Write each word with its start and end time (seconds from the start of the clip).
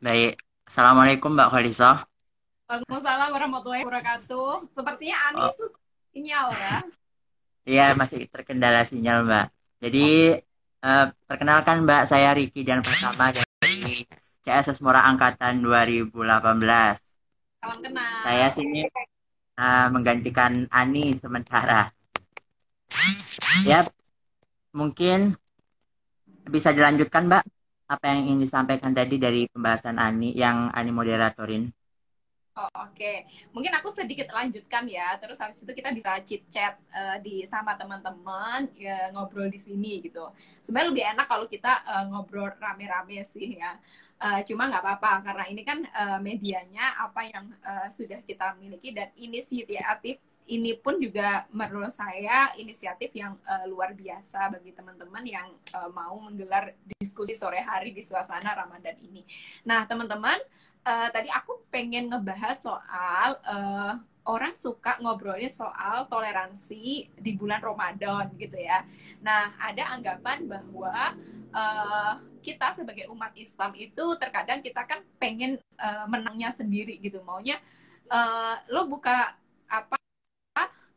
Baik. 0.00 0.40
Assalamualaikum 0.64 1.36
Mbak 1.36 1.48
Khalisah. 1.52 2.08
Waalaikumsalam 2.64 3.28
warahmatullahi 3.36 3.84
wabarakatuh. 3.84 4.72
Sepertinya 4.72 5.16
Ani 5.28 5.44
Oh, 5.44 5.52
susah 5.52 5.76
sinyal 6.10 6.46
ya. 6.56 6.78
iya 7.68 7.86
masih 7.92 8.24
terkendala 8.32 8.88
sinyal 8.88 9.28
Mbak. 9.28 9.46
Jadi 9.84 10.06
eh, 10.80 11.06
perkenalkan 11.28 11.84
Mbak, 11.84 12.02
saya 12.08 12.32
Riki 12.32 12.64
dan 12.64 12.80
pertama 12.80 13.28
dari 13.28 14.08
CSS 14.40 14.80
Mora 14.80 15.04
Angkatan 15.04 15.60
2018. 15.60 16.16
Salam 17.60 17.78
kenal. 17.84 18.14
Saya 18.24 18.46
sini 18.56 18.88
eh, 19.60 19.86
menggantikan 19.92 20.64
Ani 20.72 21.12
sementara. 21.20 21.92
Ya, 23.68 23.84
mungkin 24.72 25.36
bisa 26.48 26.72
dilanjutkan 26.72 27.28
Mbak 27.28 27.44
apa 27.94 28.04
yang 28.10 28.18
ingin 28.26 28.40
disampaikan 28.46 28.92
tadi 28.98 29.16
dari 29.24 29.40
pembahasan 29.52 29.96
Ani 30.06 30.28
yang 30.42 30.58
Ani 30.78 30.90
moderatorin. 30.98 31.62
Oh, 32.60 32.66
Oke, 32.82 33.24
Mungkin 33.54 33.72
aku 33.78 33.88
sedikit 33.94 34.28
lanjutkan 34.36 34.84
ya. 34.90 35.16
Terus 35.22 35.38
habis 35.40 35.62
itu 35.62 35.70
kita 35.72 35.94
bisa 35.96 36.18
chit 36.26 36.42
chat 36.52 36.76
eh, 36.92 37.16
di 37.24 37.34
sama 37.46 37.72
teman-teman 37.78 38.68
ya, 38.76 39.08
ngobrol 39.14 39.48
di 39.48 39.56
sini 39.56 40.02
gitu. 40.04 40.28
Sebenarnya 40.60 40.90
lebih 40.92 41.04
enak 41.14 41.26
kalau 41.30 41.46
kita 41.48 41.72
eh, 41.88 42.04
ngobrol 42.10 42.50
rame-rame 42.60 43.22
sih 43.24 43.54
ya. 43.56 43.78
Eh, 44.20 44.40
cuma 44.50 44.66
nggak 44.68 44.82
apa-apa 44.82 45.12
karena 45.30 45.44
ini 45.48 45.62
kan 45.64 45.78
eh, 45.88 46.18
medianya 46.20 46.84
apa 47.00 47.20
yang 47.32 47.44
eh, 47.64 47.88
sudah 47.88 48.18
kita 48.28 48.58
miliki 48.60 48.92
dan 48.92 49.08
inisiatif 49.16 50.18
ini 50.50 50.74
pun 50.74 50.98
juga 50.98 51.46
menurut 51.54 51.94
saya 51.94 52.50
inisiatif 52.58 53.14
yang 53.14 53.38
eh, 53.46 53.64
luar 53.70 53.94
biasa 53.94 54.50
bagi 54.50 54.74
teman-teman 54.74 55.22
yang 55.22 55.46
eh, 55.70 55.90
mau 55.94 56.18
menggelar 56.18 56.74
diskusi 56.98 57.38
sore 57.38 57.62
hari 57.62 57.94
di 57.94 58.02
suasana 58.02 58.50
Ramadan 58.58 58.98
ini. 58.98 59.22
Nah, 59.62 59.86
teman-teman 59.86 60.36
eh, 60.82 61.08
tadi 61.14 61.30
aku 61.30 61.62
pengen 61.70 62.10
ngebahas 62.10 62.58
soal 62.58 63.38
eh, 63.46 63.94
orang 64.26 64.52
suka 64.52 64.98
ngobrolnya 65.00 65.48
soal 65.48 66.10
toleransi 66.10 67.08
di 67.14 67.32
bulan 67.38 67.62
Ramadan 67.62 68.34
gitu 68.34 68.58
ya. 68.58 68.82
Nah, 69.22 69.54
ada 69.62 69.94
anggapan 69.94 70.50
bahwa 70.50 71.14
eh, 71.54 72.12
kita 72.42 72.74
sebagai 72.74 73.06
umat 73.14 73.30
Islam 73.38 73.70
itu 73.78 74.04
terkadang 74.18 74.66
kita 74.66 74.82
kan 74.82 75.06
pengen 75.22 75.62
eh, 75.78 76.04
menangnya 76.10 76.50
sendiri 76.50 76.98
gitu. 76.98 77.22
Maunya 77.22 77.62
eh, 78.10 78.54
lo 78.74 78.90
buka 78.90 79.38
apa 79.70 80.00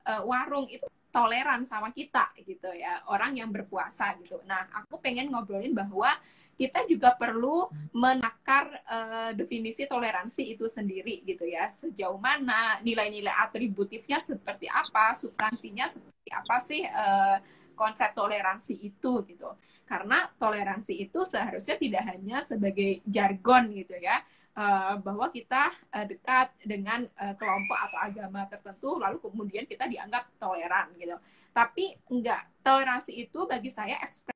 eh, 0.08 0.24
warung 0.24 0.68
itu 0.70 0.86
toleran 1.14 1.62
sama 1.62 1.94
kita 1.94 2.34
gitu 2.42 2.74
ya 2.74 3.06
orang 3.06 3.38
yang 3.38 3.54
berpuasa 3.54 4.18
gitu. 4.18 4.42
Nah 4.50 4.66
aku 4.74 4.98
pengen 4.98 5.30
ngobrolin 5.30 5.70
bahwa 5.78 6.10
kita 6.58 6.90
juga 6.90 7.14
perlu 7.14 7.70
menakar 7.94 8.82
eh, 8.82 9.32
definisi 9.38 9.86
toleransi 9.86 10.58
itu 10.58 10.66
sendiri 10.66 11.22
gitu 11.22 11.46
ya. 11.46 11.70
Sejauh 11.70 12.18
mana 12.18 12.82
nilai-nilai 12.82 13.30
atributifnya 13.30 14.18
seperti 14.18 14.66
apa, 14.66 15.14
substansinya 15.14 15.86
seperti 15.86 16.30
apa 16.34 16.56
sih 16.58 16.82
eh, 16.82 17.38
konsep 17.76 18.14
toleransi 18.18 18.74
itu 18.90 19.26
gitu. 19.30 19.50
Karena 19.90 20.30
toleransi 20.42 20.94
itu 21.06 21.26
seharusnya 21.28 21.76
tidak 21.78 22.04
hanya 22.10 22.38
sebagai 22.42 23.02
jargon 23.06 23.74
gitu 23.76 23.96
ya, 24.00 24.22
eh, 24.58 24.94
bahwa 25.06 25.28
kita 25.30 25.70
eh, 25.94 26.06
dekat 26.10 26.48
dengan 26.64 27.06
eh, 27.06 27.34
kelompok 27.40 27.78
atau 27.90 27.98
agama 28.02 28.42
tertentu 28.50 28.90
lalu 29.02 29.18
kemudian 29.22 29.66
kita 29.70 29.86
dianggap 29.90 30.30
toleran 30.42 30.94
gitu. 30.98 31.16
Tapi 31.54 31.94
enggak, 32.10 32.42
toleransi 32.66 33.12
itu 33.14 33.40
bagi 33.50 33.70
saya 33.74 33.98
ekspresi 34.02 34.32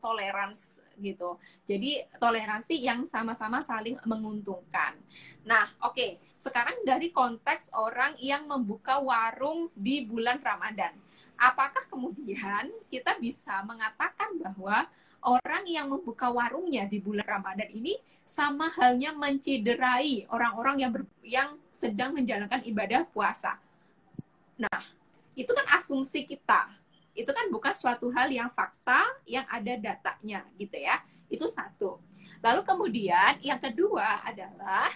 tolerance 0.00 0.76
gitu. 1.00 1.38
Jadi 1.64 2.02
toleransi 2.18 2.78
yang 2.78 3.02
sama-sama 3.08 3.58
saling 3.62 3.98
menguntungkan. 4.04 4.94
Nah, 5.42 5.70
oke, 5.82 6.18
sekarang 6.34 6.82
dari 6.86 7.10
konteks 7.10 7.74
orang 7.74 8.14
yang 8.22 8.46
membuka 8.46 9.00
warung 9.02 9.70
di 9.74 10.04
bulan 10.04 10.38
Ramadan. 10.38 10.94
Apakah 11.38 11.86
kemudian 11.90 12.70
kita 12.92 13.18
bisa 13.18 13.62
mengatakan 13.66 14.38
bahwa 14.38 14.86
orang 15.22 15.66
yang 15.66 15.90
membuka 15.90 16.30
warungnya 16.30 16.86
di 16.86 17.02
bulan 17.02 17.26
Ramadan 17.26 17.70
ini 17.70 17.98
sama 18.28 18.68
halnya 18.68 19.10
menciderai 19.16 20.28
orang-orang 20.28 20.76
yang 20.84 20.92
ber- 20.92 21.18
yang 21.24 21.48
sedang 21.74 22.14
menjalankan 22.14 22.62
ibadah 22.62 23.02
puasa? 23.10 23.58
Nah, 24.58 24.82
itu 25.38 25.50
kan 25.54 25.66
asumsi 25.74 26.26
kita 26.26 26.77
itu 27.18 27.30
kan 27.34 27.50
bukan 27.50 27.74
suatu 27.74 28.14
hal 28.14 28.30
yang 28.30 28.46
fakta 28.54 29.02
yang 29.26 29.42
ada 29.50 29.74
datanya 29.74 30.46
gitu 30.54 30.78
ya. 30.78 31.02
Itu 31.26 31.50
satu. 31.50 31.98
Lalu 32.38 32.62
kemudian 32.62 33.42
yang 33.42 33.58
kedua 33.58 34.22
adalah 34.22 34.86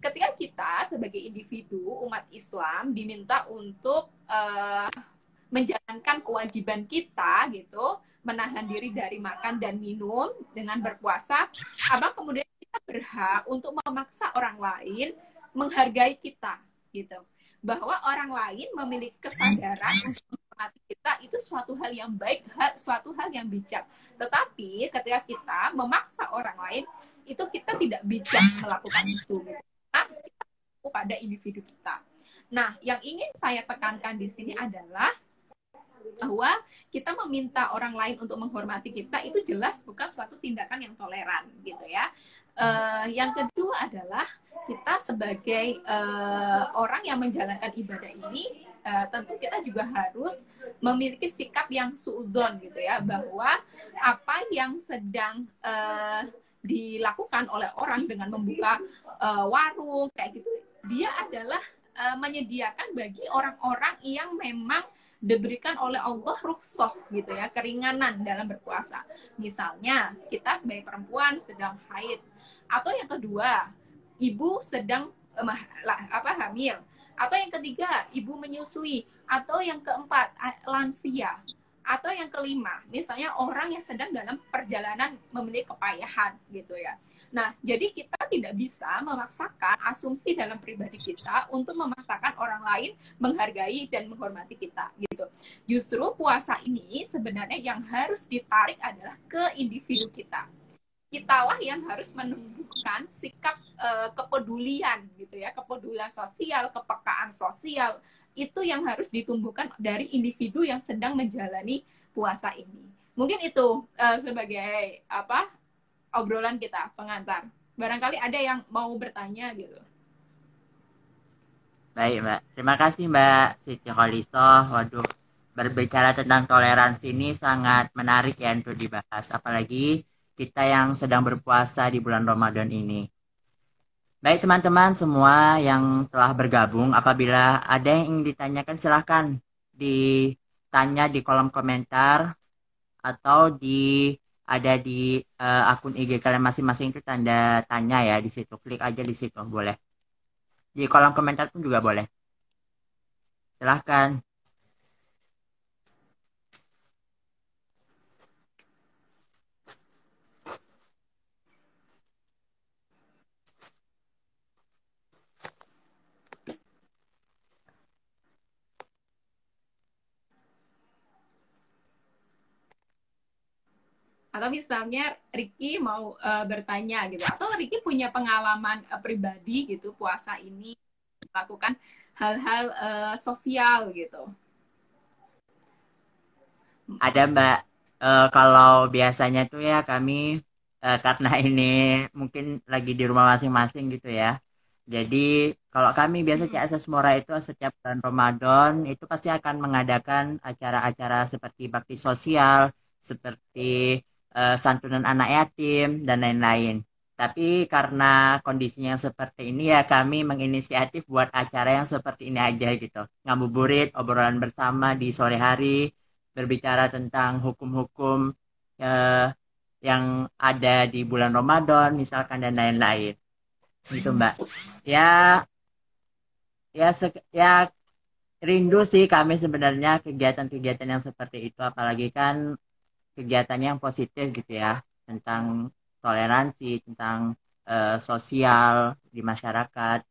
ketika 0.00 0.32
kita 0.32 0.72
sebagai 0.88 1.20
individu 1.20 1.84
umat 2.08 2.24
Islam 2.32 2.96
diminta 2.96 3.44
untuk 3.52 4.08
eh, 4.24 4.88
menjalankan 5.52 6.26
kewajiban 6.26 6.84
kita 6.90 7.46
gitu 7.54 8.02
menahan 8.26 8.66
diri 8.66 8.90
dari 8.90 9.22
makan 9.22 9.62
dan 9.62 9.78
minum 9.78 10.34
dengan 10.50 10.82
berpuasa 10.82 11.46
apa 11.94 12.10
kemudian 12.18 12.48
kita 12.58 12.78
berhak 12.82 13.46
untuk 13.46 13.78
memaksa 13.78 14.34
orang 14.34 14.58
lain 14.58 15.14
menghargai 15.54 16.18
kita 16.18 16.60
gitu. 16.90 17.20
Bahwa 17.64 17.98
orang 18.04 18.30
lain 18.30 18.68
memiliki 18.76 19.16
kesadaran 19.18 19.96
untuk 20.06 20.45
menghormati 20.56 20.80
kita 20.88 21.12
itu 21.20 21.36
suatu 21.36 21.76
hal 21.76 21.92
yang 21.92 22.12
baik, 22.16 22.48
suatu 22.80 23.12
hal 23.12 23.28
yang 23.28 23.44
bijak. 23.44 23.84
Tetapi 24.16 24.88
ketika 24.88 25.20
kita 25.28 25.60
memaksa 25.76 26.32
orang 26.32 26.56
lain, 26.56 26.84
itu 27.28 27.44
kita 27.52 27.76
tidak 27.76 28.00
bijak 28.08 28.40
melakukan 28.64 29.04
itu. 29.04 29.36
Nah, 29.92 30.08
kita 30.08 30.88
pada 30.88 31.14
individu 31.20 31.60
kita. 31.60 32.00
Nah, 32.48 32.80
yang 32.80 33.04
ingin 33.04 33.28
saya 33.36 33.60
tekankan 33.68 34.16
di 34.16 34.32
sini 34.32 34.56
adalah 34.56 35.12
bahwa 36.22 36.48
kita 36.88 37.12
meminta 37.26 37.74
orang 37.74 37.92
lain 37.92 38.16
untuk 38.22 38.38
menghormati 38.38 38.94
kita 38.94 39.20
itu 39.26 39.42
jelas 39.42 39.82
bukan 39.82 40.06
suatu 40.06 40.38
tindakan 40.40 40.88
yang 40.88 40.94
toleran 40.96 41.50
gitu 41.60 41.84
ya. 41.84 42.08
Eh, 42.56 43.12
yang 43.12 43.34
kedua 43.36 43.90
adalah 43.90 44.24
kita 44.64 45.02
sebagai 45.02 45.82
eh, 45.82 46.64
orang 46.78 47.02
yang 47.04 47.18
menjalankan 47.20 47.74
ibadah 47.74 48.12
ini 48.30 48.65
eh, 48.86 49.06
tentu 49.10 49.34
kita 49.34 49.58
juga 49.66 49.82
harus 49.82 50.46
memiliki 50.78 51.26
sikap 51.26 51.66
yang 51.74 51.90
suudon 51.98 52.62
gitu 52.62 52.78
ya 52.78 53.02
bahwa 53.02 53.50
apa 53.98 54.36
yang 54.54 54.78
sedang 54.78 55.42
eh, 55.66 56.22
dilakukan 56.62 57.50
oleh 57.50 57.70
orang 57.78 58.06
dengan 58.06 58.30
membuka 58.30 58.78
eh, 59.18 59.44
warung 59.50 60.10
kayak 60.14 60.38
gitu 60.38 60.50
dia 60.86 61.10
adalah 61.18 61.62
eh, 61.98 62.16
menyediakan 62.16 62.94
bagi 62.94 63.26
orang-orang 63.26 63.98
yang 64.06 64.38
memang 64.38 64.86
diberikan 65.16 65.74
oleh 65.80 65.98
Allah 65.98 66.36
rukhsah 66.44 66.92
gitu 67.08 67.32
ya, 67.32 67.48
keringanan 67.48 68.20
dalam 68.20 68.46
berpuasa. 68.46 69.02
Misalnya, 69.40 70.12
kita 70.28 70.54
sebagai 70.60 70.84
perempuan 70.84 71.40
sedang 71.40 71.80
haid 71.90 72.20
atau 72.68 72.92
yang 72.92 73.08
kedua, 73.08 73.72
ibu 74.20 74.60
sedang 74.60 75.10
apa 75.36 76.32
hamil 76.46 76.80
atau 77.16 77.36
yang 77.36 77.50
ketiga, 77.50 78.04
ibu 78.12 78.36
menyusui 78.36 79.08
atau 79.24 79.58
yang 79.64 79.80
keempat, 79.80 80.36
lansia 80.68 81.40
atau 81.86 82.10
yang 82.10 82.26
kelima, 82.26 82.82
misalnya 82.90 83.38
orang 83.38 83.70
yang 83.70 83.80
sedang 83.80 84.10
dalam 84.10 84.42
perjalanan 84.50 85.14
memiliki 85.30 85.70
kepayahan 85.70 86.34
gitu 86.50 86.74
ya. 86.74 86.98
Nah, 87.30 87.54
jadi 87.62 87.94
kita 87.94 88.26
tidak 88.26 88.58
bisa 88.58 88.90
memaksakan 89.06 89.78
asumsi 89.86 90.34
dalam 90.34 90.58
pribadi 90.58 90.98
kita 90.98 91.46
untuk 91.54 91.78
memaksakan 91.78 92.34
orang 92.42 92.62
lain 92.66 92.90
menghargai 93.22 93.86
dan 93.86 94.10
menghormati 94.10 94.58
kita 94.58 94.90
gitu. 94.98 95.30
Justru 95.70 96.02
puasa 96.18 96.58
ini 96.66 97.06
sebenarnya 97.06 97.62
yang 97.62 97.78
harus 97.86 98.26
ditarik 98.26 98.82
adalah 98.82 99.14
ke 99.30 99.54
individu 99.54 100.10
kita. 100.10 100.50
Kitalah 101.16 101.56
yang 101.64 101.80
harus 101.88 102.12
menumbuhkan 102.12 103.08
sikap 103.08 103.56
eh, 103.80 104.08
kepedulian 104.12 105.08
gitu 105.16 105.40
ya, 105.40 105.48
kepedulian 105.56 106.12
sosial, 106.12 106.68
kepekaan 106.68 107.32
sosial 107.32 108.04
itu 108.36 108.60
yang 108.60 108.84
harus 108.84 109.08
ditumbuhkan 109.08 109.72
dari 109.80 110.12
individu 110.12 110.60
yang 110.60 110.84
sedang 110.84 111.16
menjalani 111.16 111.80
puasa 112.12 112.52
ini. 112.52 112.84
Mungkin 113.16 113.40
itu 113.48 113.88
eh, 113.96 114.20
sebagai 114.20 115.00
apa 115.08 115.48
obrolan 116.12 116.60
kita 116.60 116.92
pengantar. 116.92 117.48
Barangkali 117.80 118.20
ada 118.20 118.36
yang 118.36 118.60
mau 118.68 118.92
bertanya 119.00 119.56
gitu. 119.56 119.80
Baik, 121.96 122.20
Mbak. 122.20 122.40
Terima 122.52 122.74
kasih, 122.76 123.04
Mbak 123.08 123.48
Siti 123.64 123.88
Kholisoh. 123.88 124.68
Waduh, 124.68 125.08
berbicara 125.56 126.12
tentang 126.12 126.44
toleransi 126.44 127.08
ini 127.08 127.32
sangat 127.32 127.88
menarik 127.96 128.36
ya 128.36 128.52
untuk 128.52 128.76
dibahas. 128.76 129.32
Apalagi 129.32 130.04
kita 130.36 130.62
yang 130.68 130.92
sedang 131.00 131.24
berpuasa 131.24 131.88
di 131.88 131.98
bulan 132.04 132.28
Ramadan 132.28 132.68
ini. 132.68 133.08
Baik 134.20 134.44
teman-teman 134.44 134.92
semua 134.92 135.56
yang 135.60 136.04
telah 136.12 136.32
bergabung, 136.36 136.92
apabila 136.92 137.62
ada 137.64 137.88
yang 137.88 138.04
ingin 138.10 138.24
ditanyakan 138.32 138.76
silahkan 138.76 139.24
ditanya 139.72 141.04
di 141.08 141.20
kolom 141.26 141.48
komentar 141.48 142.36
atau 143.00 143.54
di 143.54 144.12
ada 144.46 144.72
di 144.78 145.18
uh, 145.42 145.72
akun 145.72 145.94
IG 145.98 146.22
kalian 146.22 146.42
masing-masing 146.42 146.88
itu 146.94 147.00
tanda 147.02 147.62
tanya 147.70 147.98
ya 148.08 148.16
di 148.22 148.30
situ. 148.30 148.54
Klik 148.62 148.80
aja 148.82 149.02
di 149.02 149.14
situ 149.14 149.40
boleh. 149.46 149.76
Di 150.76 150.84
kolom 150.92 151.12
komentar 151.16 151.46
pun 151.52 151.60
juga 151.66 151.78
boleh. 151.82 152.06
Silahkan. 153.58 154.25
Atau 174.36 174.52
misalnya 174.52 175.16
Ricky 175.32 175.80
mau 175.80 176.12
uh, 176.20 176.44
bertanya 176.44 177.08
gitu 177.08 177.24
atau 177.24 177.48
Ricky 177.56 177.80
punya 177.80 178.12
pengalaman 178.12 178.84
uh, 178.92 179.00
pribadi 179.00 179.64
gitu 179.72 179.96
puasa 179.96 180.36
ini 180.36 180.76
melakukan 181.32 181.72
hal-hal 182.20 182.64
uh, 182.76 183.14
sosial 183.16 183.92
gitu? 183.96 184.28
Ada 187.00 187.26
mbak. 187.32 187.58
Uh, 187.96 188.28
kalau 188.28 188.92
biasanya 188.92 189.48
tuh 189.48 189.64
ya 189.64 189.80
kami 189.80 190.44
uh, 190.84 190.98
karena 191.00 191.30
ini 191.40 192.04
mungkin 192.12 192.60
lagi 192.68 192.92
di 192.92 193.04
rumah 193.08 193.36
masing-masing 193.36 193.88
gitu 193.96 194.12
ya. 194.12 194.36
Jadi 194.86 195.50
kalau 195.72 195.90
kami 195.98 196.22
biasa 196.22 196.46
CSS 196.46 196.86
Mora 196.92 197.18
itu 197.18 197.34
setiap 197.42 197.74
bulan 197.82 197.98
Ramadan 198.04 198.72
itu 198.86 199.02
pasti 199.08 199.28
akan 199.32 199.58
mengadakan 199.64 200.38
acara-acara 200.44 201.26
seperti 201.26 201.66
bakti 201.66 201.96
sosial 201.98 202.70
seperti 203.02 203.98
uh, 204.36 204.56
santunan 204.64 205.04
anak 205.08 205.28
yatim 205.36 206.04
dan 206.06 206.20
lain-lain. 206.24 206.84
Tapi 207.16 207.64
karena 207.72 208.36
kondisinya 208.44 208.94
seperti 209.00 209.48
ini 209.50 209.72
ya 209.72 209.88
kami 209.88 210.20
menginisiatif 210.28 211.08
buat 211.08 211.32
acara 211.32 211.80
yang 211.80 211.88
seperti 211.88 212.28
ini 212.28 212.40
aja 212.48 212.68
gitu. 212.76 213.02
Ngabuburit, 213.24 213.96
obrolan 213.96 214.36
bersama 214.36 214.92
di 214.92 215.08
sore 215.16 215.40
hari, 215.40 215.88
berbicara 216.36 216.92
tentang 216.92 217.40
hukum-hukum 217.40 218.36
uh, 218.84 219.26
yang 219.80 220.04
ada 220.36 220.84
di 220.84 221.00
bulan 221.08 221.32
Ramadan 221.32 221.96
misalkan 221.96 222.44
dan 222.44 222.54
lain-lain. 222.60 223.16
Gitu 223.88 224.12
Mbak. 224.12 224.32
Ya 224.84 225.40
ya 226.76 226.92
ya 227.32 227.72
rindu 228.44 228.84
sih 228.84 229.04
kami 229.08 229.40
sebenarnya 229.40 230.04
kegiatan-kegiatan 230.04 230.88
yang 230.92 231.00
seperti 231.00 231.48
itu 231.48 231.60
apalagi 231.64 232.12
kan 232.12 232.60
kegiatannya 233.16 233.74
yang 233.74 233.82
positif 233.82 234.28
gitu 234.30 234.52
ya 234.60 234.84
tentang 235.08 235.72
toleransi 236.04 236.84
tentang 236.84 237.32
uh, 237.66 237.96
sosial 237.98 238.94
di 239.08 239.24
masyarakat 239.24 240.04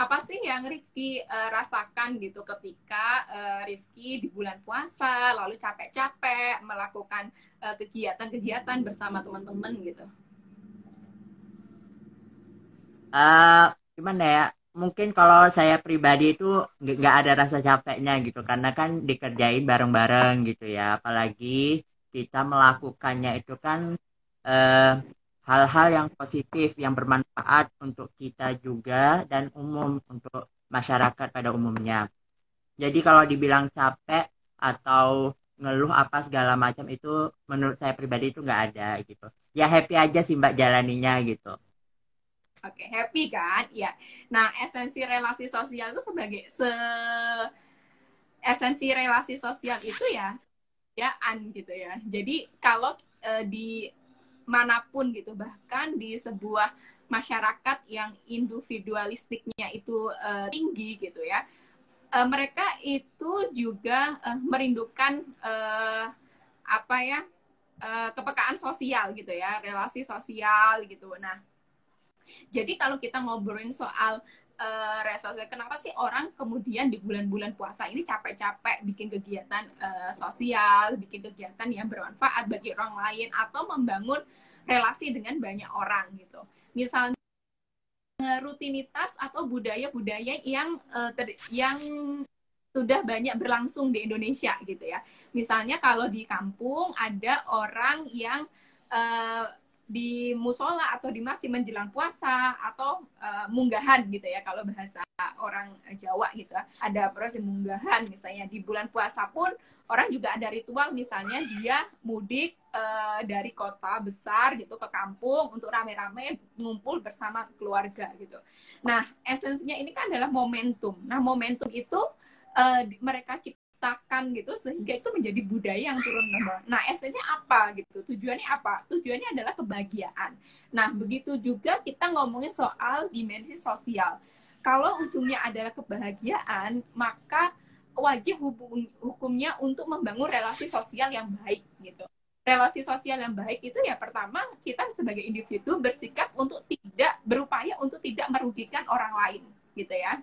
apa 0.00 0.16
sih 0.24 0.40
yang 0.40 0.64
Rifki 0.64 1.20
uh, 1.20 1.48
rasakan 1.52 2.16
gitu 2.16 2.40
ketika 2.40 3.28
uh, 3.28 3.62
Rifki 3.68 4.24
di 4.24 4.28
bulan 4.32 4.56
puasa 4.64 5.36
lalu 5.36 5.60
capek-capek 5.60 6.64
melakukan 6.64 7.28
kegiatan-kegiatan 7.60 8.80
uh, 8.80 8.84
bersama 8.88 9.20
teman-teman 9.20 9.76
gitu? 9.84 10.08
Uh, 13.12 13.76
gimana 13.92 14.24
ya? 14.24 14.44
Mungkin 14.80 15.08
kalau 15.18 15.50
saya 15.58 15.76
pribadi 15.84 16.24
itu 16.34 16.44
nggak 16.82 17.14
ada 17.20 17.32
rasa 17.42 17.58
capeknya 17.66 18.12
gitu. 18.26 18.40
Karena 18.50 18.68
kan 18.78 18.90
dikerjain 19.08 19.62
bareng-bareng 19.70 20.34
gitu 20.48 20.64
ya. 20.76 20.82
Apalagi 20.98 21.82
kita 22.14 22.38
melakukannya 22.50 23.30
itu 23.40 23.52
kan 23.64 23.80
eh, 24.46 24.90
hal-hal 25.48 25.86
yang 25.96 26.08
positif 26.18 26.68
yang 26.78 26.94
bermanfaat 26.98 27.66
untuk 27.84 28.08
kita 28.20 28.44
juga 28.64 29.26
dan 29.30 29.50
umum 29.58 29.98
untuk 30.12 30.40
masyarakat 30.74 31.26
pada 31.34 31.50
umumnya. 31.56 32.06
Jadi 32.82 32.98
kalau 33.06 33.24
dibilang 33.28 33.68
capek 33.76 34.24
atau 34.60 35.34
ngeluh 35.60 35.92
apa 35.92 36.18
segala 36.26 36.56
macam 36.56 36.86
itu 36.88 37.08
menurut 37.50 37.76
saya 37.80 37.92
pribadi 37.98 38.32
itu 38.32 38.40
nggak 38.46 38.60
ada 38.72 38.88
gitu. 39.08 39.26
Ya 39.58 39.66
happy 39.68 39.94
aja 39.98 40.20
sih 40.26 40.34
mbak 40.40 40.54
jalaninya 40.60 41.20
gitu 41.30 41.50
Oke, 42.60 42.84
okay, 42.84 42.88
happy 42.92 43.22
kan? 43.32 43.64
Ya. 43.72 43.96
Nah, 44.28 44.52
esensi 44.60 45.00
relasi 45.00 45.48
sosial 45.48 45.96
itu 45.96 46.02
sebagai 46.04 46.44
se 46.52 46.68
esensi 48.40 48.88
relasi 48.92 49.36
sosial 49.36 49.76
itu 49.84 50.04
ya 50.16 50.32
ya 50.96 51.16
an 51.22 51.52
gitu 51.56 51.72
ya. 51.72 51.96
Jadi 52.04 52.48
kalau 52.60 52.96
e, 53.24 53.32
di 53.48 53.70
mana 54.44 54.82
pun 54.92 55.14
gitu, 55.14 55.32
bahkan 55.38 55.94
di 55.96 56.18
sebuah 56.18 56.74
masyarakat 57.08 57.78
yang 57.88 58.12
individualistiknya 58.28 59.72
itu 59.72 60.10
e, 60.12 60.32
tinggi 60.52 60.90
gitu 61.00 61.22
ya, 61.24 61.46
e, 62.12 62.18
mereka 62.28 62.66
itu 62.84 63.32
juga 63.56 64.20
e, 64.20 64.30
merindukan 64.44 65.24
e, 65.40 65.54
apa 66.66 66.96
ya 67.02 67.20
e, 67.80 67.88
kepekaan 68.16 68.56
sosial 68.60 69.12
gitu 69.16 69.32
ya, 69.32 69.58
relasi 69.64 70.04
sosial 70.04 70.84
gitu. 70.86 71.14
Nah 71.16 71.38
jadi 72.52 72.72
kalau 72.78 72.96
kita 72.96 73.18
ngobrolin 73.22 73.74
soal 73.74 74.20
uh, 74.60 75.00
kenapa 75.48 75.74
sih 75.80 75.90
orang 75.96 76.30
kemudian 76.36 76.92
di 76.92 77.00
bulan-bulan 77.00 77.56
puasa 77.56 77.88
ini 77.88 78.04
capek-capek 78.04 78.84
bikin 78.84 79.08
kegiatan 79.08 79.64
uh, 79.80 80.12
sosial, 80.12 81.00
bikin 81.00 81.24
kegiatan 81.24 81.68
yang 81.72 81.88
bermanfaat 81.88 82.46
bagi 82.46 82.76
orang 82.76 82.94
lain 82.94 83.28
atau 83.32 83.64
membangun 83.66 84.20
relasi 84.68 85.10
dengan 85.10 85.40
banyak 85.40 85.70
orang 85.72 86.12
gitu. 86.14 86.44
Misalnya 86.76 87.16
rutinitas 88.44 89.16
atau 89.16 89.48
budaya-budaya 89.48 90.44
yang 90.44 90.76
uh, 90.92 91.10
ter, 91.16 91.32
yang 91.48 91.76
sudah 92.70 93.02
banyak 93.02 93.34
berlangsung 93.34 93.90
di 93.90 94.06
Indonesia 94.06 94.54
gitu 94.62 94.84
ya. 94.86 95.02
Misalnya 95.34 95.82
kalau 95.82 96.06
di 96.06 96.22
kampung 96.28 96.94
ada 96.94 97.42
orang 97.50 98.06
yang 98.12 98.46
uh, 98.92 99.48
di 99.90 100.38
musola 100.38 100.94
atau 100.94 101.10
di 101.10 101.18
masjid 101.18 101.50
menjelang 101.50 101.90
puasa 101.90 102.54
atau 102.62 103.02
uh, 103.18 103.50
munggahan 103.50 104.06
gitu 104.06 104.22
ya 104.22 104.38
kalau 104.46 104.62
bahasa 104.62 105.02
orang 105.42 105.74
Jawa 105.98 106.30
gitu 106.30 106.54
ya. 106.54 106.62
ada 106.78 107.10
proses 107.10 107.42
munggahan 107.42 108.06
misalnya 108.06 108.46
di 108.46 108.62
bulan 108.62 108.86
puasa 108.86 109.26
pun 109.34 109.50
orang 109.90 110.06
juga 110.14 110.38
ada 110.38 110.46
ritual 110.46 110.94
misalnya 110.94 111.42
dia 111.58 111.82
mudik 112.06 112.54
uh, 112.70 113.20
dari 113.26 113.50
kota 113.50 113.98
besar 113.98 114.54
gitu 114.54 114.78
ke 114.78 114.88
kampung 114.88 115.58
untuk 115.58 115.74
rame-rame 115.74 116.38
ngumpul 116.54 117.02
bersama 117.02 117.50
keluarga 117.58 118.14
gitu. 118.14 118.38
Nah, 118.86 119.02
esensinya 119.26 119.74
ini 119.74 119.90
kan 119.90 120.06
adalah 120.06 120.30
momentum. 120.30 120.94
Nah, 121.02 121.18
momentum 121.18 121.66
itu 121.74 121.98
uh, 122.54 122.82
mereka 123.02 123.42
cipta 123.42 123.59
ciptakan 123.80 124.36
gitu 124.36 124.52
sehingga 124.60 125.00
itu 125.00 125.08
menjadi 125.08 125.40
budaya 125.48 125.80
yang 125.80 125.96
turun 126.04 126.28
temurun. 126.28 126.60
Nah, 126.68 126.84
esennya 126.92 127.24
apa 127.24 127.72
gitu? 127.72 128.04
Tujuannya 128.12 128.44
apa? 128.44 128.84
Tujuannya 128.92 129.32
adalah 129.32 129.56
kebahagiaan. 129.56 130.36
Nah, 130.68 130.92
begitu 130.92 131.40
juga 131.40 131.80
kita 131.80 132.12
ngomongin 132.12 132.52
soal 132.52 133.08
dimensi 133.08 133.56
sosial. 133.56 134.20
Kalau 134.60 135.00
ujungnya 135.00 135.40
adalah 135.40 135.72
kebahagiaan, 135.72 136.84
maka 136.92 137.56
wajib 137.96 138.36
hubung, 138.44 138.84
hukumnya 139.00 139.56
untuk 139.64 139.88
membangun 139.88 140.28
relasi 140.28 140.68
sosial 140.68 141.08
yang 141.08 141.32
baik 141.40 141.64
gitu. 141.80 142.04
Relasi 142.44 142.84
sosial 142.84 143.16
yang 143.16 143.32
baik 143.32 143.64
itu 143.64 143.80
ya 143.80 143.96
pertama 143.96 144.44
kita 144.60 144.92
sebagai 144.92 145.24
individu 145.24 145.80
bersikap 145.80 146.28
untuk 146.36 146.60
tidak 146.68 147.16
berupaya 147.24 147.80
untuk 147.80 148.04
tidak 148.04 148.28
merugikan 148.28 148.84
orang 148.92 149.12
lain 149.16 149.42
gitu 149.72 149.92
ya 149.96 150.20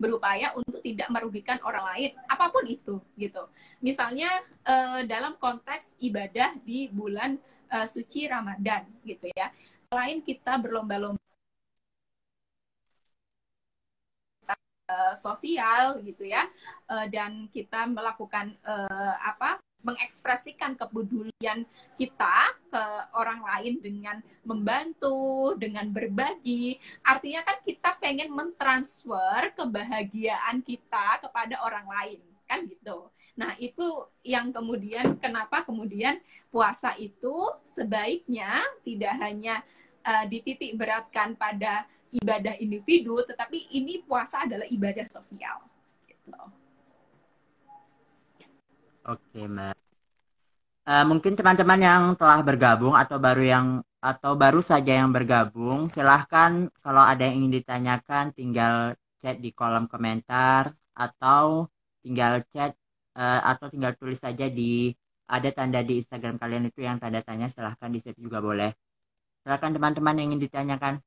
berupaya 0.00 0.54
untuk 0.56 0.80
tidak 0.82 1.08
merugikan 1.12 1.58
orang 1.64 1.84
lain 1.94 2.10
apa 2.26 2.50
pun 2.50 2.64
itu 2.66 2.96
gitu. 3.20 3.46
Misalnya 3.84 4.28
uh, 4.66 5.02
dalam 5.04 5.36
konteks 5.38 5.94
ibadah 6.00 6.56
di 6.64 6.88
bulan 6.90 7.38
uh, 7.72 7.86
suci 7.86 8.26
Ramadan 8.28 8.86
gitu 9.04 9.28
ya. 9.36 9.52
Selain 9.82 10.20
kita 10.24 10.56
berlomba-lomba 10.58 11.20
uh, 14.88 15.14
sosial 15.16 16.00
gitu 16.04 16.24
ya 16.24 16.48
dan 17.12 17.52
kita 17.52 17.84
melakukan 17.84 18.56
apa 19.20 19.60
mengekspresikan 19.82 20.74
kepedulian 20.74 21.62
kita 21.94 22.38
ke 22.68 22.84
orang 23.14 23.40
lain 23.40 23.74
dengan 23.78 24.16
membantu, 24.42 25.54
dengan 25.54 25.88
berbagi. 25.88 26.76
Artinya 27.06 27.46
kan 27.46 27.58
kita 27.62 27.94
pengen 28.02 28.34
mentransfer 28.34 29.54
kebahagiaan 29.54 30.60
kita 30.66 31.22
kepada 31.22 31.62
orang 31.62 31.86
lain, 31.86 32.20
kan 32.50 32.66
gitu. 32.66 33.08
Nah, 33.38 33.54
itu 33.54 33.86
yang 34.26 34.50
kemudian 34.50 35.14
kenapa 35.22 35.62
kemudian 35.62 36.18
puasa 36.50 36.98
itu 36.98 37.54
sebaiknya 37.62 38.58
tidak 38.82 39.14
hanya 39.22 39.62
uh, 40.02 40.26
dititik 40.26 40.74
beratkan 40.74 41.38
pada 41.38 41.86
ibadah 42.10 42.58
individu, 42.58 43.22
tetapi 43.22 43.70
ini 43.70 44.02
puasa 44.02 44.42
adalah 44.42 44.66
ibadah 44.66 45.06
sosial. 45.06 45.62
Gitu. 46.08 46.67
Oke, 49.08 49.48
Mbak. 49.48 49.76
Uh, 50.84 51.04
mungkin 51.08 51.32
teman-teman 51.32 51.80
yang 51.80 52.02
telah 52.20 52.44
bergabung 52.44 52.92
atau 52.92 53.16
baru 53.16 53.44
yang 53.44 53.66
atau 54.04 54.36
baru 54.36 54.60
saja 54.60 55.00
yang 55.00 55.10
bergabung, 55.16 55.88
silahkan 55.88 56.68
kalau 56.84 57.00
ada 57.00 57.24
yang 57.24 57.40
ingin 57.40 57.60
ditanyakan 57.60 58.36
tinggal 58.36 58.92
chat 59.24 59.40
di 59.40 59.50
kolom 59.56 59.88
komentar 59.88 60.76
atau 60.92 61.72
tinggal 62.04 62.44
chat 62.52 62.76
uh, 63.16 63.40
atau 63.48 63.72
tinggal 63.72 63.96
tulis 63.96 64.20
saja 64.20 64.46
di 64.52 64.92
ada 65.24 65.48
tanda 65.56 65.80
di 65.80 66.04
Instagram 66.04 66.36
kalian 66.36 66.68
itu 66.68 66.84
yang 66.84 67.00
tanda 67.00 67.24
tanya 67.24 67.48
silahkan 67.48 67.88
di 67.88 68.04
save 68.04 68.20
juga 68.20 68.44
boleh. 68.44 68.76
Silahkan 69.40 69.72
teman-teman 69.72 70.20
yang 70.20 70.36
ingin 70.36 70.40
ditanyakan. 70.44 71.00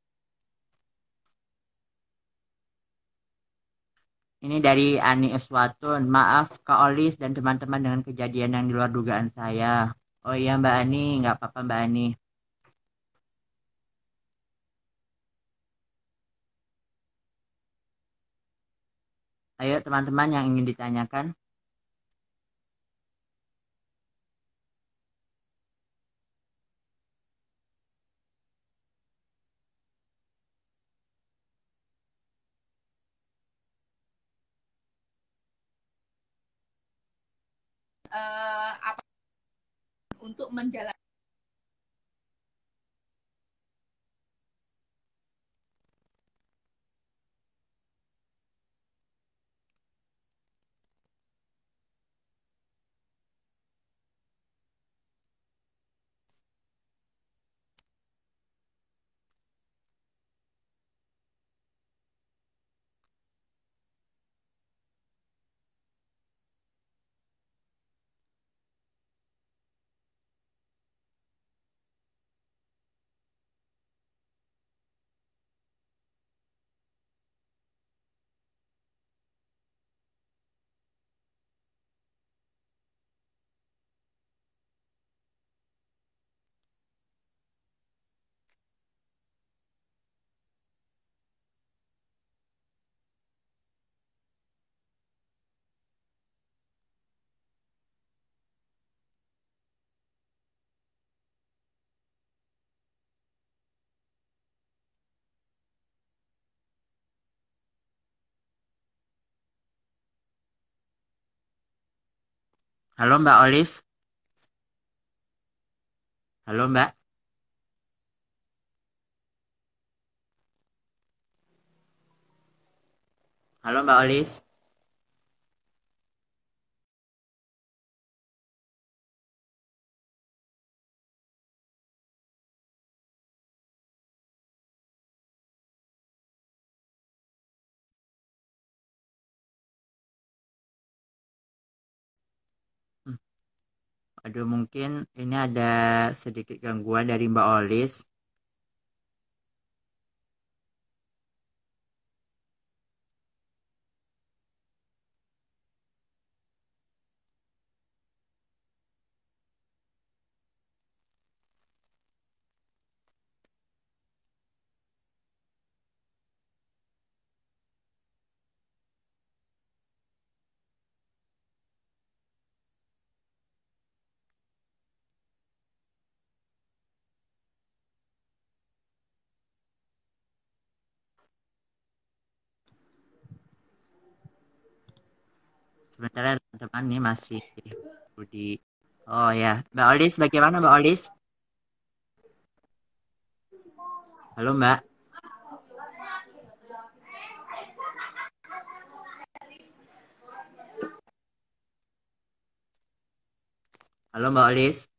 Ini 4.45 4.57
dari 4.67 4.88
Ani 5.12 5.27
Eswatun. 5.38 6.01
Maaf 6.15 6.48
Kak 6.65 6.79
Olis 6.86 7.13
dan 7.21 7.31
teman-teman 7.38 7.81
dengan 7.86 8.01
kejadian 8.07 8.51
yang 8.55 8.65
di 8.69 8.74
luar 8.77 8.89
dugaan 8.98 9.27
saya. 9.38 9.93
Oh 10.25 10.36
iya 10.41 10.51
Mbak 10.62 10.75
Ani, 10.81 10.98
nggak 11.21 11.36
apa-apa 11.38 11.60
Mbak 11.65 11.79
Ani. 11.86 12.05
Ayo 19.62 19.75
teman-teman 19.86 20.29
yang 20.36 20.45
ingin 20.50 20.65
ditanyakan. 20.69 21.25
Uh, 38.13 38.72
apa 38.80 39.01
untuk 40.22 40.53
menjalani 40.53 41.00
Halo 113.01 113.17
Mbak 113.20 113.38
Olis. 113.46 113.72
Halo 116.46 116.67
Mbak. 116.70 116.96
Halo 123.63 123.84
Mbak 123.84 124.00
Olis. 124.05 124.29
Aduh 144.25 144.45
mungkin 144.45 145.09
ini 145.17 145.33
ada 145.33 145.71
sedikit 146.13 146.57
gangguan 146.61 147.09
dari 147.09 147.25
Mbak 147.25 147.47
Olis. 147.57 148.05
Sebenarnya 186.01 186.41
teman-teman 186.41 186.84
ini 186.89 186.98
masih 186.98 187.41
di 188.34 188.58
oh 189.05 189.29
ya. 189.29 189.62
Mbak 189.70 189.88
Olis 189.93 190.13
bagaimana 190.17 190.58
Mbak 190.58 190.74
Olis? 190.81 191.01
Halo 194.34 194.58
Mbak. 194.58 194.81
Halo 204.10 204.27
Mbak 204.34 204.48
Olis 204.58 204.89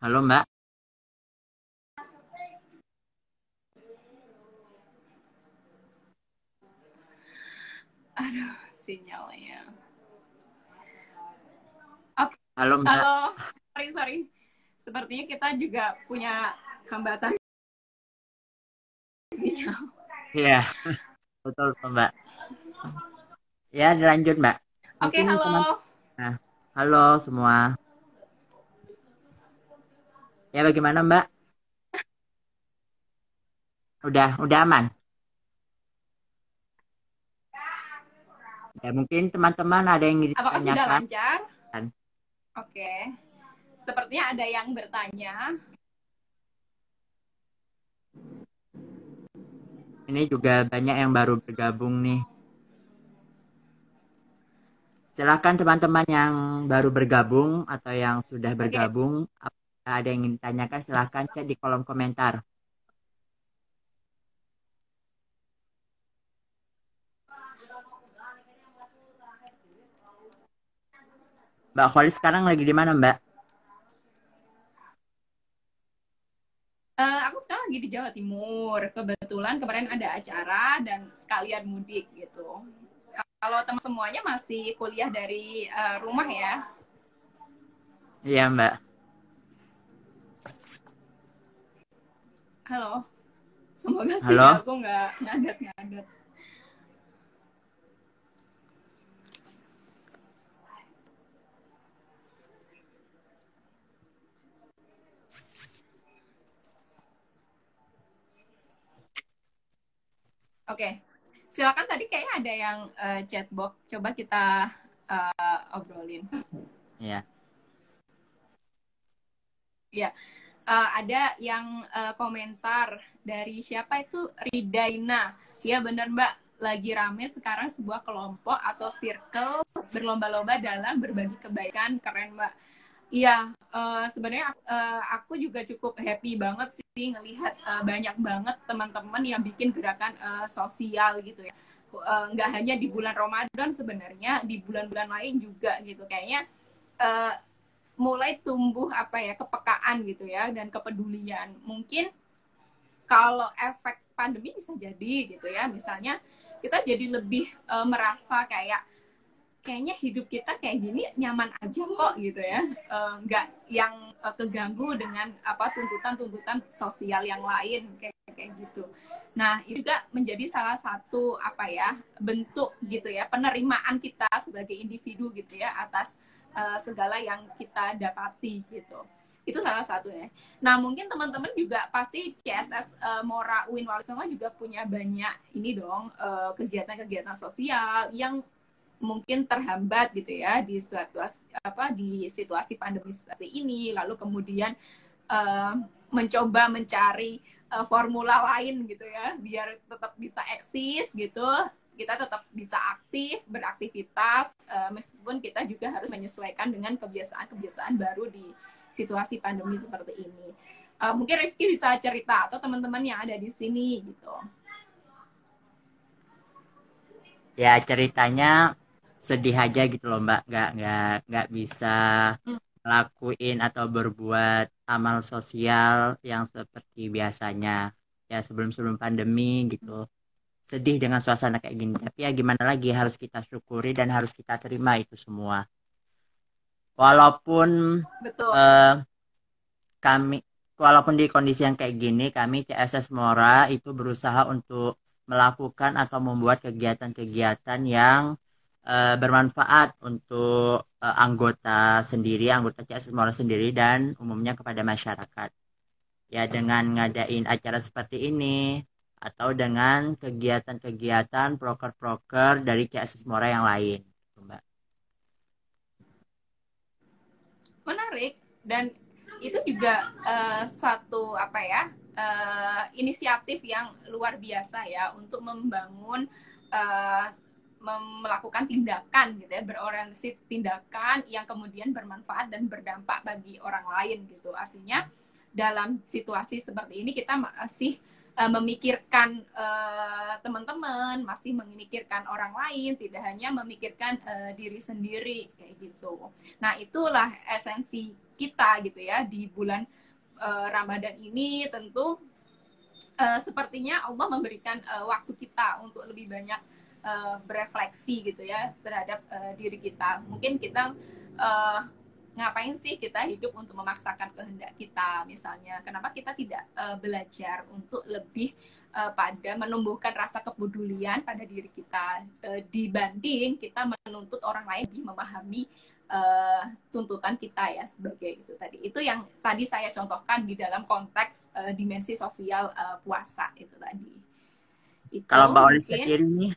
Halo 0.00 0.24
Mbak. 0.24 0.48
Aduh, 8.16 8.56
sinyalnya. 8.72 9.60
Oke. 12.16 12.32
Okay. 12.32 12.40
Halo 12.56 12.80
Mbak. 12.80 12.88
Halo. 12.96 13.36
Sorry, 13.76 13.88
sorry. 13.92 14.18
Sepertinya 14.80 15.24
kita 15.28 15.48
juga 15.60 15.84
punya 16.08 16.56
hambatan 16.88 17.36
sinyal. 19.36 19.76
Iya. 20.32 20.64
Betul, 21.44 21.76
Mbak. 21.76 22.10
Ya, 23.68 23.92
dilanjut, 23.92 24.40
Mbak. 24.40 24.56
Oke, 25.04 25.20
okay, 25.20 25.22
halo. 25.28 25.44
Teman... 25.44 25.62
Nah, 26.16 26.34
halo 26.72 27.20
semua. 27.20 27.76
Ya 30.50 30.66
bagaimana 30.66 31.06
Mbak? 31.06 31.24
Udah, 34.02 34.34
udah 34.42 34.58
aman? 34.66 34.84
Ya 38.82 38.90
mungkin 38.90 39.30
teman-teman 39.30 39.86
ada 39.86 40.02
yang 40.02 40.18
ingin 40.24 40.34
Apakah 40.34 40.58
sudah 40.58 40.86
lancar? 40.90 41.38
Oke. 42.58 43.14
Sepertinya 43.78 44.34
ada 44.34 44.42
yang 44.42 44.74
bertanya. 44.74 45.54
Ini 50.10 50.26
juga 50.26 50.66
banyak 50.66 50.96
yang 50.98 51.14
baru 51.14 51.38
bergabung 51.38 52.02
nih. 52.02 52.26
Silahkan 55.14 55.54
teman-teman 55.54 56.06
yang 56.10 56.32
baru 56.66 56.90
bergabung 56.90 57.62
atau 57.70 57.94
yang 57.94 58.18
sudah 58.26 58.56
bergabung, 58.58 59.30
okay. 59.38 59.59
Ada 59.98 60.06
yang 60.10 60.22
ingin 60.22 60.38
ditanyakan 60.38 60.80
silahkan 60.86 61.24
cek 61.32 61.44
di 61.50 61.54
kolom 61.58 61.82
komentar. 61.82 62.44
Mbak 71.70 71.88
Kholis 71.94 72.14
sekarang 72.18 72.42
lagi 72.44 72.66
di 72.66 72.74
mana 72.74 72.92
Mbak? 72.92 73.16
Uh, 77.00 77.20
aku 77.32 77.38
sekarang 77.40 77.62
lagi 77.70 77.78
di 77.80 77.88
Jawa 77.88 78.10
Timur. 78.12 78.80
Kebetulan 78.92 79.56
kemarin 79.56 79.88
ada 79.88 80.18
acara 80.18 80.82
dan 80.84 81.08
sekalian 81.16 81.64
mudik 81.64 82.10
gitu. 82.12 82.66
Kalau 83.40 83.64
teman 83.64 83.80
semuanya 83.80 84.20
masih 84.20 84.76
kuliah 84.76 85.08
dari 85.08 85.64
uh, 85.72 85.96
rumah 86.04 86.28
ya? 86.28 86.54
Iya 88.20 88.52
Mbak. 88.52 88.89
Halo. 92.70 93.02
Semoga 93.74 94.14
sih 94.22 94.38
aku 94.38 94.78
nggak 94.78 95.10
ngadet-ngadet. 95.26 96.06
Oke, 110.70 110.78
okay. 110.78 110.92
silakan 111.50 111.90
tadi 111.90 112.06
kayaknya 112.06 112.32
ada 112.38 112.52
yang 112.54 112.78
uh, 112.94 113.20
chatbox. 113.26 113.74
Coba 113.90 114.14
kita 114.14 114.70
uh, 115.10 115.74
obrolin. 115.74 116.22
Iya. 117.02 117.18
Yeah. 117.18 117.22
Iya. 119.90 120.02
Yeah. 120.06 120.12
Uh, 120.70 120.88
ada 121.02 121.34
yang 121.42 121.82
uh, 121.90 122.14
komentar 122.14 123.02
dari 123.26 123.58
siapa 123.58 124.06
itu 124.06 124.30
Ridaina. 124.38 125.34
Ya 125.66 125.82
benar 125.82 126.06
Mbak, 126.06 126.62
lagi 126.62 126.94
rame 126.94 127.26
sekarang 127.26 127.66
sebuah 127.66 128.06
kelompok 128.06 128.54
atau 128.54 128.86
circle 128.86 129.66
berlomba-lomba 129.90 130.62
dalam 130.62 131.02
berbagi 131.02 131.34
kebaikan. 131.42 131.98
Keren 131.98 132.38
Mbak 132.38 132.54
Iya, 133.10 133.50
uh, 133.74 134.06
sebenarnya 134.06 134.54
uh, 134.70 135.02
aku 135.18 135.34
juga 135.34 135.66
cukup 135.66 135.98
happy 135.98 136.38
banget 136.38 136.78
sih 136.78 137.10
ngelihat 137.10 137.58
uh, 137.66 137.82
banyak 137.82 138.14
banget 138.22 138.54
teman-teman 138.70 139.22
yang 139.26 139.42
bikin 139.42 139.74
gerakan 139.74 140.14
uh, 140.22 140.46
sosial 140.46 141.18
gitu 141.18 141.42
ya. 141.42 141.54
Uh, 141.90 142.30
nggak 142.30 142.48
hanya 142.54 142.78
di 142.78 142.86
bulan 142.86 143.18
Ramadan 143.18 143.74
sebenarnya, 143.74 144.46
di 144.46 144.62
bulan-bulan 144.62 145.10
lain 145.10 145.42
juga 145.42 145.82
gitu. 145.82 146.06
Kayaknya 146.06 146.46
uh, 147.02 147.34
mulai 148.00 148.40
tumbuh 148.40 148.88
apa 148.96 149.20
ya 149.20 149.36
kepekaan 149.36 150.00
gitu 150.08 150.24
ya 150.24 150.48
dan 150.48 150.72
kepedulian. 150.72 151.52
Mungkin 151.60 152.08
kalau 153.04 153.52
efek 153.60 154.00
pandemi 154.16 154.56
bisa 154.56 154.72
jadi 154.72 155.14
gitu 155.36 155.46
ya. 155.52 155.68
Misalnya 155.68 156.16
kita 156.64 156.80
jadi 156.80 157.20
lebih 157.20 157.52
uh, 157.68 157.84
merasa 157.84 158.48
kayak 158.48 158.88
kayaknya 159.60 159.94
hidup 160.00 160.24
kita 160.24 160.56
kayak 160.56 160.80
gini 160.80 161.04
nyaman 161.20 161.52
aja 161.60 161.84
kok 161.84 162.14
gitu 162.16 162.40
ya 162.40 162.64
uh, 162.88 163.20
nggak 163.20 163.46
yang 163.68 163.92
uh, 164.24 164.32
keganggu 164.32 164.96
dengan 164.96 165.36
apa 165.44 165.68
tuntutan-tuntutan 165.76 166.64
sosial 166.72 167.20
yang 167.28 167.44
lain 167.44 167.84
kayak 168.00 168.16
kayak 168.32 168.56
gitu 168.56 168.88
nah 169.36 169.60
itu 169.68 169.84
juga 169.84 170.08
menjadi 170.16 170.48
salah 170.48 170.80
satu 170.80 171.36
apa 171.36 171.68
ya 171.68 171.92
bentuk 172.16 172.72
gitu 172.88 173.12
ya 173.12 173.28
penerimaan 173.28 174.00
kita 174.00 174.28
sebagai 174.40 174.72
individu 174.72 175.28
gitu 175.36 175.60
ya 175.60 175.76
atas 175.76 176.16
uh, 176.54 176.78
segala 176.78 177.18
yang 177.20 177.46
kita 177.56 177.96
dapati 177.98 178.62
gitu. 178.70 179.00
Itu 179.44 179.58
salah 179.64 179.82
satunya. 179.82 180.28
Nah 180.62 180.78
mungkin 180.78 181.08
teman-teman 181.10 181.50
juga 181.56 181.88
pasti 181.90 182.36
CSS 182.38 182.94
uh, 183.00 183.22
Mora 183.26 183.66
Uin 183.72 183.88
Walisongo 183.88 184.22
juga 184.28 184.52
punya 184.52 184.84
banyak 184.86 185.56
ini 185.56 185.74
dong 185.80 186.12
kegiatan-kegiatan 186.60 187.34
uh, 187.34 187.40
sosial 187.40 188.12
yang 188.14 188.44
mungkin 189.00 189.48
terhambat 189.48 190.12
gitu 190.12 190.44
ya 190.44 190.60
di 190.60 190.76
suatu 190.76 191.24
apa 191.64 191.88
di 191.90 192.28
situasi 192.28 192.76
pandemi 192.76 193.10
seperti 193.10 193.48
ini. 193.48 193.96
Lalu 193.96 194.14
kemudian 194.20 194.76
uh, 195.32 195.74
mencoba 196.12 196.68
mencari 196.68 197.40
uh, 197.72 197.86
formula 197.86 198.42
lain 198.54 198.84
gitu 198.84 199.06
ya 199.06 199.38
biar 199.38 199.78
tetap 199.86 200.12
bisa 200.18 200.42
eksis 200.52 201.14
gitu 201.14 201.46
kita 202.00 202.16
tetap 202.16 202.48
bisa 202.48 202.80
aktif 202.96 203.44
beraktivitas 203.44 204.56
uh, 204.72 204.88
meskipun 204.88 205.36
kita 205.36 205.68
juga 205.68 205.92
harus 205.92 206.08
menyesuaikan 206.08 206.72
dengan 206.72 206.96
kebiasaan-kebiasaan 206.96 208.00
baru 208.00 208.24
di 208.32 208.56
situasi 208.88 209.36
pandemi 209.36 209.76
seperti 209.76 210.24
ini. 210.24 210.48
Uh, 210.96 211.12
mungkin 211.12 211.36
Rifki 211.44 211.76
bisa 211.76 211.92
cerita 212.00 212.48
atau 212.48 212.56
teman-teman 212.56 213.04
yang 213.04 213.20
ada 213.20 213.36
di 213.36 213.52
sini 213.52 214.00
gitu. 214.00 214.32
Ya 217.60 217.76
ceritanya 217.84 218.72
sedih 219.20 219.60
aja 219.60 219.84
gitu 219.84 220.08
loh 220.08 220.24
mbak. 220.24 220.48
Nggak 220.48 220.68
nggak 220.80 221.16
nggak 221.28 221.48
bisa 221.52 221.98
lakuin 222.80 223.60
atau 223.60 223.84
berbuat 223.92 224.72
amal 224.88 225.20
sosial 225.20 226.16
yang 226.24 226.48
seperti 226.48 227.12
biasanya. 227.12 227.92
Ya 228.32 228.40
sebelum 228.40 228.72
sebelum 228.72 228.96
pandemi 228.96 229.68
gitu 229.68 230.08
sedih 230.70 230.96
dengan 231.02 231.18
suasana 231.18 231.58
kayak 231.62 231.76
gini 231.80 231.94
tapi 231.98 232.18
ya 232.22 232.30
gimana 232.30 232.62
lagi 232.70 232.94
harus 232.94 233.14
kita 233.18 233.42
syukuri 233.48 233.90
dan 233.98 234.08
harus 234.14 234.30
kita 234.30 234.54
terima 234.62 234.92
itu 235.02 235.18
semua 235.18 235.66
walaupun 236.94 238.00
Betul. 238.22 238.50
Uh, 238.54 238.94
kami 240.00 240.40
walaupun 240.80 241.14
di 241.20 241.28
kondisi 241.28 241.66
yang 241.66 241.76
kayak 241.76 241.94
gini 242.00 242.32
kami 242.32 242.64
CSS 242.64 243.12
Mora 243.12 243.68
itu 243.68 243.92
berusaha 243.92 244.48
untuk 244.48 244.96
melakukan 245.30 245.94
atau 245.94 246.18
membuat 246.18 246.58
kegiatan-kegiatan 246.64 247.80
yang 247.86 248.34
uh, 248.88 249.14
bermanfaat 249.20 249.94
untuk 250.02 250.88
uh, 251.04 251.16
anggota 251.20 252.02
sendiri, 252.02 252.50
anggota 252.50 252.82
CS 252.82 253.14
Mora 253.14 253.30
sendiri 253.30 253.70
dan 253.70 254.18
umumnya 254.18 254.58
kepada 254.58 254.82
masyarakat. 254.82 255.50
Ya 256.30 256.46
dengan 256.46 256.82
ngadain 256.94 257.44
acara 257.46 257.78
seperti 257.82 258.30
ini 258.30 258.82
atau 259.20 259.52
dengan 259.52 260.16
kegiatan-kegiatan 260.16 261.60
proker-proker 261.60 262.64
dari 262.64 262.88
CS 262.88 263.28
Mora 263.28 263.52
yang 263.52 263.68
lain, 263.68 264.00
gitu, 264.00 264.40
Mbak. 264.40 264.62
Menarik 267.84 268.40
dan 268.64 268.88
itu 269.40 269.56
juga 269.64 270.08
uh, 270.24 270.64
satu 270.68 271.36
apa 271.36 271.60
ya 271.64 271.82
uh, 272.16 272.84
inisiatif 272.92 273.64
yang 273.64 273.92
luar 274.12 274.36
biasa 274.36 274.84
ya 274.88 275.12
untuk 275.16 275.40
membangun 275.40 276.28
uh, 276.72 277.28
melakukan 277.80 278.68
tindakan 278.68 279.40
gitu 279.40 279.48
ya 279.56 279.64
berorientasi 279.64 280.36
tindakan 280.44 281.24
yang 281.24 281.48
kemudian 281.48 281.96
bermanfaat 281.96 282.52
dan 282.52 282.68
berdampak 282.68 283.24
bagi 283.24 283.56
orang 283.64 283.88
lain 283.88 284.28
gitu 284.28 284.52
artinya 284.52 285.08
dalam 285.48 285.96
situasi 286.04 286.60
seperti 286.60 287.00
ini 287.00 287.16
kita 287.16 287.40
masih 287.40 287.96
memikirkan 288.36 289.44
uh, 289.52 290.34
teman-teman 290.40 291.20
masih 291.26 291.52
memikirkan 291.52 292.24
orang 292.30 292.56
lain 292.56 292.96
tidak 292.96 293.20
hanya 293.26 293.52
memikirkan 293.52 294.16
uh, 294.22 294.50
diri 294.56 294.80
sendiri 294.80 295.52
kayak 295.58 295.76
gitu 295.76 296.30
nah 296.56 296.78
itulah 296.80 297.28
esensi 297.52 298.16
kita 298.40 298.80
gitu 298.86 299.04
ya 299.04 299.26
di 299.28 299.44
bulan 299.50 299.84
uh, 300.40 300.66
Ramadan 300.72 301.20
ini 301.20 301.68
tentu 301.68 302.16
uh, 303.20 303.38
sepertinya 303.44 304.08
Allah 304.08 304.26
memberikan 304.32 304.80
uh, 304.88 305.04
waktu 305.08 305.36
kita 305.36 305.84
untuk 305.84 306.08
lebih 306.08 306.32
banyak 306.32 306.60
uh, 307.04 307.36
berefleksi 307.44 308.32
gitu 308.32 308.42
ya 308.44 308.72
terhadap 308.80 309.20
uh, 309.28 309.52
diri 309.56 309.76
kita. 309.80 310.24
Mungkin 310.28 310.56
kita 310.56 310.96
uh, 311.36 311.80
ngapain 312.34 312.72
sih 312.78 312.94
kita 312.96 313.26
hidup 313.26 313.50
untuk 313.58 313.74
memaksakan 313.74 314.30
kehendak 314.32 314.72
kita 314.78 315.26
misalnya? 315.26 315.82
Kenapa 315.82 316.14
kita 316.14 316.30
tidak 316.32 316.62
uh, 316.78 316.94
belajar 316.96 317.66
untuk 317.74 318.06
lebih 318.06 318.54
uh, 318.94 319.10
pada 319.12 319.58
menumbuhkan 319.58 320.14
rasa 320.14 320.38
kepedulian 320.40 321.26
pada 321.26 321.42
diri 321.42 321.68
kita? 321.74 322.22
Uh, 322.42 322.60
dibanding 322.70 323.58
kita 323.58 323.84
menuntut 323.84 324.38
orang 324.46 324.64
lain 324.66 324.86
lebih 324.90 325.02
memahami 325.04 325.62
uh, 326.10 326.64
tuntutan 326.90 327.38
kita 327.38 327.70
ya 327.70 327.84
sebagai 327.86 328.42
itu 328.42 328.52
tadi. 328.58 328.76
Itu 328.82 328.98
yang 328.98 329.22
tadi 329.42 329.64
saya 329.64 329.88
contohkan 329.94 330.44
di 330.44 330.58
dalam 330.58 330.84
konteks 330.84 331.54
uh, 331.54 331.72
dimensi 331.74 332.18
sosial 332.18 332.74
uh, 332.74 332.98
puasa 333.02 333.54
itu 333.58 333.74
tadi. 333.78 334.10
Itu 335.10 335.26
kalau 335.26 335.50
mbak 335.50 335.62
Oli 335.66 335.82
sendiri 335.82 336.26
nih 336.26 336.52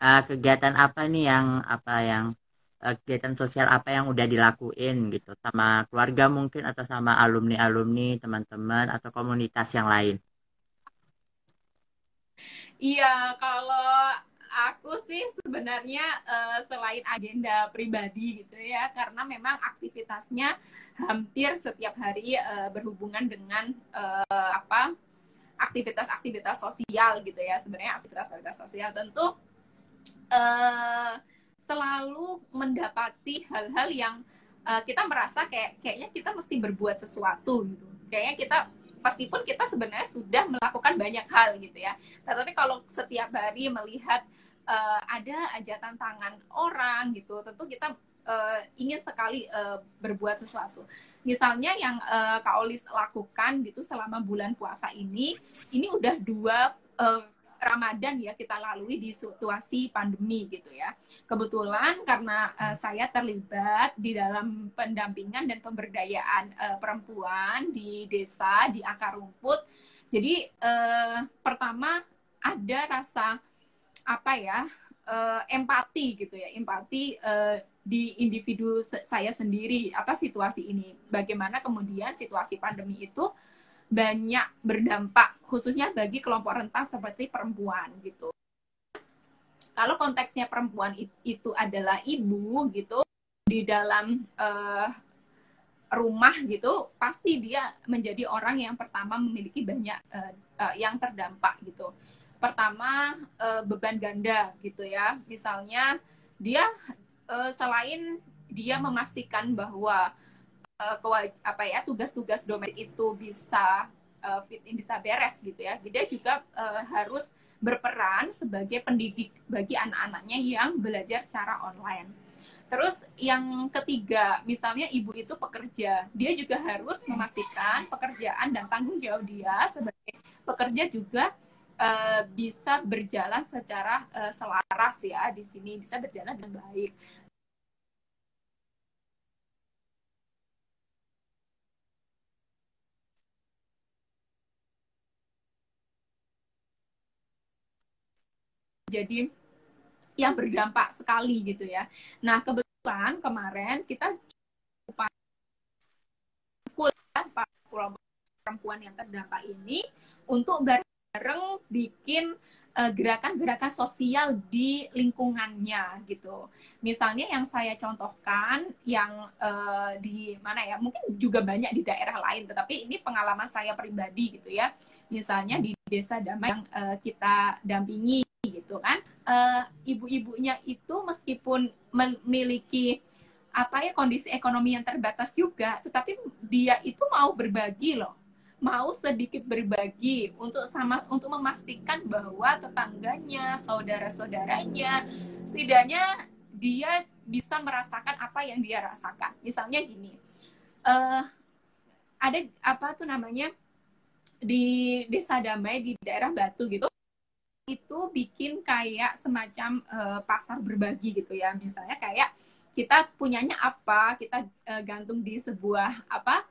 uh, 0.00 0.20
kegiatan 0.24 0.74
apa 0.76 1.08
nih 1.08 1.24
yang 1.28 1.60
apa 1.64 1.94
yang 2.04 2.24
uh, 2.84 2.94
kegiatan 3.00 3.34
sosial 3.34 3.66
apa 3.66 3.88
yang 3.96 4.04
udah 4.12 4.26
dilakuin 4.28 5.08
gitu 5.14 5.32
sama 5.40 5.88
keluarga 5.88 6.28
mungkin 6.28 6.62
atau 6.68 6.84
sama 6.84 7.16
alumni 7.16 7.56
alumni 7.64 8.20
teman-teman 8.20 8.92
atau 8.92 9.08
komunitas 9.08 9.68
yang 9.72 9.88
lain 9.88 10.20
iya 12.78 13.32
kalau 13.40 14.20
aku 14.54 14.94
sih 15.02 15.22
sebenarnya 15.42 16.06
uh, 16.24 16.58
selain 16.62 17.02
agenda 17.10 17.68
pribadi 17.74 18.46
gitu 18.46 18.54
ya, 18.54 18.88
karena 18.94 19.26
memang 19.26 19.58
aktivitasnya 19.74 20.54
hampir 21.10 21.58
setiap 21.58 21.98
hari 21.98 22.38
uh, 22.38 22.70
berhubungan 22.70 23.26
dengan 23.26 23.74
uh, 23.90 24.52
apa 24.54 24.94
aktivitas-aktivitas 25.58 26.62
sosial 26.62 27.22
gitu 27.26 27.40
ya. 27.42 27.58
Sebenarnya 27.58 27.98
aktivitas-aktivitas 27.98 28.58
sosial 28.62 28.94
tentu 28.94 29.34
uh, 30.30 31.14
selalu 32.04 32.36
mendapati 32.52 33.48
hal-hal 33.48 33.88
yang 33.88 34.14
uh, 34.68 34.84
kita 34.84 35.08
merasa 35.08 35.48
kayak 35.48 35.80
kayaknya 35.80 36.12
kita 36.12 36.36
mesti 36.36 36.60
berbuat 36.60 37.00
sesuatu 37.00 37.64
gitu. 37.64 37.86
Kayaknya 38.12 38.34
kita 38.36 38.58
meskipun 39.00 39.40
kita 39.48 39.64
sebenarnya 39.64 40.04
sudah 40.04 40.44
melakukan 40.52 41.00
banyak 41.00 41.24
hal 41.32 41.56
gitu 41.56 41.80
ya. 41.80 41.96
Tetapi 42.28 42.52
kalau 42.52 42.84
setiap 42.84 43.32
hari 43.32 43.72
melihat 43.72 44.20
uh, 44.68 45.00
ada 45.08 45.56
aja 45.56 45.80
tantangan 45.80 46.36
orang 46.52 47.16
gitu, 47.16 47.40
tentu 47.40 47.64
kita 47.72 47.96
uh, 48.28 48.60
ingin 48.76 49.00
sekali 49.00 49.48
uh, 49.48 49.80
berbuat 50.04 50.44
sesuatu. 50.44 50.84
Misalnya 51.24 51.72
yang 51.80 51.96
uh, 52.04 52.44
Kak 52.44 52.60
Olis 52.60 52.84
lakukan 52.84 53.64
gitu 53.64 53.80
selama 53.80 54.20
bulan 54.20 54.52
puasa 54.52 54.92
ini, 54.92 55.32
ini 55.72 55.88
udah 55.88 56.20
dua 56.20 56.76
uh, 57.00 57.24
Ramadan 57.60 58.18
ya 58.20 58.32
kita 58.34 58.58
lalui 58.58 58.98
di 58.98 59.10
situasi 59.14 59.90
pandemi 59.90 60.46
gitu 60.50 60.70
ya. 60.70 60.92
Kebetulan 61.26 62.02
karena 62.02 62.52
uh, 62.58 62.74
saya 62.76 63.08
terlibat 63.10 63.94
di 63.98 64.14
dalam 64.14 64.70
pendampingan 64.74 65.46
dan 65.46 65.58
pemberdayaan 65.62 66.44
uh, 66.54 66.76
perempuan 66.78 67.70
di 67.70 68.06
desa 68.10 68.68
di 68.70 68.82
akar 68.82 69.18
rumput. 69.18 69.62
Jadi 70.10 70.46
uh, 70.62 71.26
pertama 71.42 72.02
ada 72.44 72.80
rasa 72.86 73.40
apa 74.04 74.32
ya 74.36 74.68
uh, 75.08 75.42
empati 75.48 76.06
gitu 76.26 76.36
ya 76.36 76.52
empati 76.52 77.16
uh, 77.24 77.56
di 77.84 78.16
individu 78.24 78.80
saya 78.84 79.28
sendiri 79.28 79.92
atas 79.92 80.24
situasi 80.24 80.72
ini. 80.72 80.96
Bagaimana 81.12 81.60
kemudian 81.60 82.16
situasi 82.16 82.56
pandemi 82.56 83.04
itu 83.04 83.28
banyak 83.88 84.46
berdampak 84.64 85.38
khususnya 85.44 85.92
bagi 85.94 86.18
kelompok 86.18 86.56
rentan 86.56 86.84
seperti 86.88 87.30
perempuan 87.30 87.92
gitu. 88.02 88.32
Kalau 89.74 89.98
konteksnya 89.98 90.46
perempuan 90.46 90.94
itu 91.26 91.50
adalah 91.58 91.98
ibu 92.06 92.70
gitu 92.70 93.02
di 93.44 93.66
dalam 93.66 94.22
uh, 94.38 94.88
rumah 95.94 96.34
gitu 96.46 96.90
pasti 96.98 97.38
dia 97.38 97.74
menjadi 97.86 98.26
orang 98.26 98.58
yang 98.58 98.74
pertama 98.74 99.18
memiliki 99.18 99.62
banyak 99.62 99.98
uh, 100.10 100.32
uh, 100.58 100.74
yang 100.74 100.98
terdampak 100.98 101.58
gitu. 101.62 101.90
Pertama 102.38 103.14
uh, 103.38 103.62
beban 103.66 103.98
ganda 103.98 104.54
gitu 104.62 104.82
ya. 104.86 105.18
Misalnya 105.26 105.98
dia 106.38 106.66
uh, 107.30 107.50
selain 107.50 108.18
dia 108.50 108.78
memastikan 108.78 109.54
bahwa 109.54 110.14
uh, 110.78 110.96
apa 111.44 111.62
ya 111.66 111.80
tugas-tugas 111.86 112.42
domestik 112.48 112.90
itu 112.90 113.06
bisa 113.14 113.86
uh, 114.24 114.40
fit 114.46 114.62
bisa 114.64 114.98
beres 114.98 115.38
gitu 115.42 115.60
ya. 115.60 115.78
Dia 115.78 116.04
juga 116.08 116.42
uh, 116.56 116.82
harus 116.94 117.30
berperan 117.62 118.28
sebagai 118.34 118.84
pendidik 118.84 119.32
bagi 119.48 119.72
anak-anaknya 119.78 120.38
yang 120.38 120.76
belajar 120.76 121.24
secara 121.24 121.64
online. 121.64 122.12
Terus 122.68 123.06
yang 123.20 123.70
ketiga, 123.70 124.42
misalnya 124.48 124.88
ibu 124.90 125.14
itu 125.14 125.36
pekerja, 125.36 126.10
dia 126.10 126.30
juga 126.34 126.58
harus 126.60 127.04
memastikan 127.06 127.86
pekerjaan 127.86 128.50
dan 128.50 128.66
tanggung 128.66 128.98
jawab 128.98 129.22
dia 129.24 129.68
sebagai 129.70 130.12
pekerja 130.42 130.84
juga 130.90 131.24
uh, 131.78 132.22
bisa 132.34 132.82
berjalan 132.82 133.46
secara 133.46 134.04
uh, 134.12 134.32
selaras 134.32 134.96
ya 135.04 135.30
di 135.30 135.44
sini 135.44 135.78
bisa 135.78 136.00
berjalan 136.00 136.34
dengan 136.34 136.60
baik. 136.60 136.92
Jadi 148.94 149.18
yang 150.14 150.32
berdampak 150.38 150.94
sekali 150.94 151.42
gitu 151.42 151.66
ya. 151.66 151.90
Nah 152.22 152.38
kebetulan 152.38 153.18
kemarin 153.18 153.82
kita 153.82 154.14
kelompok 157.74 157.98
perempuan 158.44 158.78
yang 158.84 158.94
terdampak 158.94 159.42
ini 159.48 159.82
untuk 160.30 160.62
bareng 160.62 161.58
bikin 161.66 162.36
eh, 162.76 162.92
gerakan-gerakan 162.92 163.72
uh, 163.72 163.78
sosial 163.82 164.36
di 164.52 164.84
lingkungannya 164.92 166.04
gitu. 166.04 166.52
Misalnya 166.84 167.30
yang 167.30 167.48
saya 167.48 167.72
contohkan 167.78 168.68
yang 168.84 169.32
uh, 169.40 169.96
di 170.02 170.36
mana 170.44 170.60
ya, 170.66 170.76
mungkin 170.76 171.00
juga 171.16 171.40
banyak 171.40 171.72
di 171.72 171.82
daerah 171.86 172.20
lain, 172.20 172.50
tetapi 172.50 172.84
ini 172.84 173.00
pengalaman 173.00 173.48
saya 173.48 173.72
pribadi 173.72 174.36
gitu 174.36 174.52
ya. 174.52 174.74
Misalnya 175.08 175.56
di 175.62 175.72
desa 175.88 176.20
damai 176.20 176.50
yang 176.52 176.62
uh, 176.74 176.96
kita 177.00 177.62
dampingi 177.62 178.23
gitu 178.50 178.80
kan. 178.80 179.00
Uh, 179.24 179.64
ibu-ibunya 179.88 180.60
itu 180.68 180.94
meskipun 181.04 181.72
memiliki 181.94 183.00
apa 183.54 183.86
ya 183.86 183.92
kondisi 183.94 184.26
ekonomi 184.34 184.74
yang 184.74 184.82
terbatas 184.82 185.30
juga 185.30 185.78
tetapi 185.86 186.18
dia 186.42 186.82
itu 186.82 187.00
mau 187.08 187.30
berbagi 187.32 187.96
loh. 187.96 188.18
Mau 188.58 188.96
sedikit 188.96 189.44
berbagi 189.44 190.32
untuk 190.40 190.64
sama 190.64 191.04
untuk 191.12 191.28
memastikan 191.28 192.00
bahwa 192.08 192.56
tetangganya 192.58 193.60
saudara-saudaranya 193.60 195.04
setidaknya 195.44 196.00
dia 196.54 197.04
bisa 197.28 197.60
merasakan 197.60 198.16
apa 198.16 198.40
yang 198.46 198.64
dia 198.64 198.80
rasakan. 198.80 199.36
Misalnya 199.44 199.84
gini 199.84 200.16
uh, 200.84 201.22
ada 202.20 202.38
apa 202.60 202.96
tuh 202.96 203.08
namanya 203.08 203.52
di 204.40 205.04
desa 205.08 205.40
damai 205.40 205.80
di 205.80 205.92
daerah 206.00 206.32
Batu 206.32 206.68
gitu 206.68 206.93
itu 207.64 207.98
bikin 208.12 208.60
kayak 208.60 209.16
semacam 209.16 209.80
uh, 209.88 210.20
pasar 210.28 210.60
berbagi 210.60 211.16
gitu 211.16 211.32
ya. 211.32 211.56
Misalnya 211.56 211.96
kayak 211.96 212.36
kita 212.76 213.08
punyanya 213.16 213.56
apa 213.56 214.20
kita 214.20 214.44
uh, 214.68 214.82
gantung 214.84 215.24
di 215.24 215.40
sebuah 215.40 216.04
apa 216.12 216.44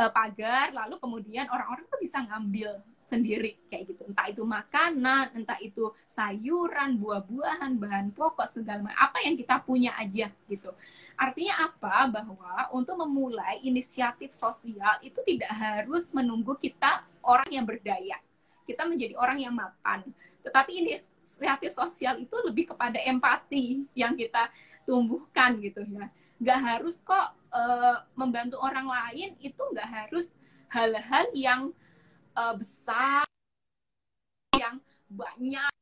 uh, 0.00 0.10
pagar 0.10 0.72
lalu 0.72 0.96
kemudian 0.96 1.50
orang-orang 1.52 1.84
tuh 1.92 2.00
bisa 2.00 2.24
ngambil 2.24 2.80
sendiri 3.04 3.60
kayak 3.68 3.92
gitu. 3.92 4.08
Entah 4.08 4.32
itu 4.32 4.40
makanan 4.40 5.36
entah 5.36 5.60
itu 5.60 5.92
sayuran 6.08 6.96
buah-buahan 6.96 7.76
bahan 7.76 8.16
pokok 8.16 8.48
segala 8.48 8.88
macam. 8.88 9.04
Apa 9.04 9.20
yang 9.20 9.36
kita 9.36 9.60
punya 9.60 9.92
aja 10.00 10.32
gitu. 10.48 10.72
Artinya 11.20 11.68
apa? 11.68 12.08
Bahwa 12.08 12.72
untuk 12.72 12.96
memulai 13.04 13.60
inisiatif 13.60 14.32
sosial 14.32 14.96
itu 15.04 15.20
tidak 15.28 15.52
harus 15.52 16.08
menunggu 16.16 16.56
kita 16.56 17.04
orang 17.20 17.52
yang 17.52 17.68
berdaya 17.68 18.16
kita 18.64 18.88
menjadi 18.88 19.14
orang 19.16 19.38
yang 19.40 19.54
mapan. 19.54 20.04
Tetapi 20.44 20.72
ini 20.72 20.92
inisiatif 21.34 21.74
sosial 21.74 22.14
itu 22.22 22.36
lebih 22.46 22.70
kepada 22.70 22.94
empati 23.02 23.90
yang 23.98 24.14
kita 24.14 24.46
tumbuhkan 24.86 25.58
gitu 25.58 25.82
ya. 25.82 26.06
Gak 26.38 26.60
harus 26.62 27.02
kok 27.02 27.34
uh, 27.50 28.06
membantu 28.14 28.62
orang 28.62 28.86
lain 28.86 29.34
itu 29.42 29.62
gak 29.74 29.90
harus 29.90 30.30
hal-hal 30.70 31.26
yang 31.34 31.74
uh, 32.38 32.54
besar, 32.54 33.26
yang 34.54 34.78
banyak 35.10 35.74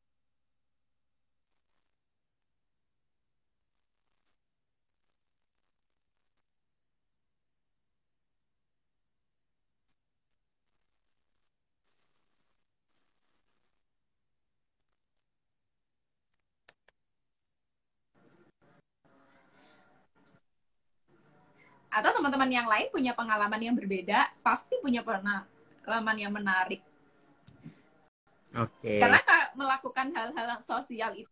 atau 21.92 22.10
teman-teman 22.16 22.48
yang 22.48 22.64
lain 22.64 22.88
punya 22.88 23.12
pengalaman 23.12 23.60
yang 23.60 23.76
berbeda, 23.76 24.32
pasti 24.40 24.80
punya 24.80 25.04
pengalaman 25.04 26.16
yang 26.16 26.32
menarik. 26.32 26.80
Oke. 28.56 28.80
Okay. 28.80 28.98
Karena 29.00 29.20
melakukan 29.52 30.08
hal-hal 30.16 30.56
sosial 30.64 31.12
itu 31.12 31.28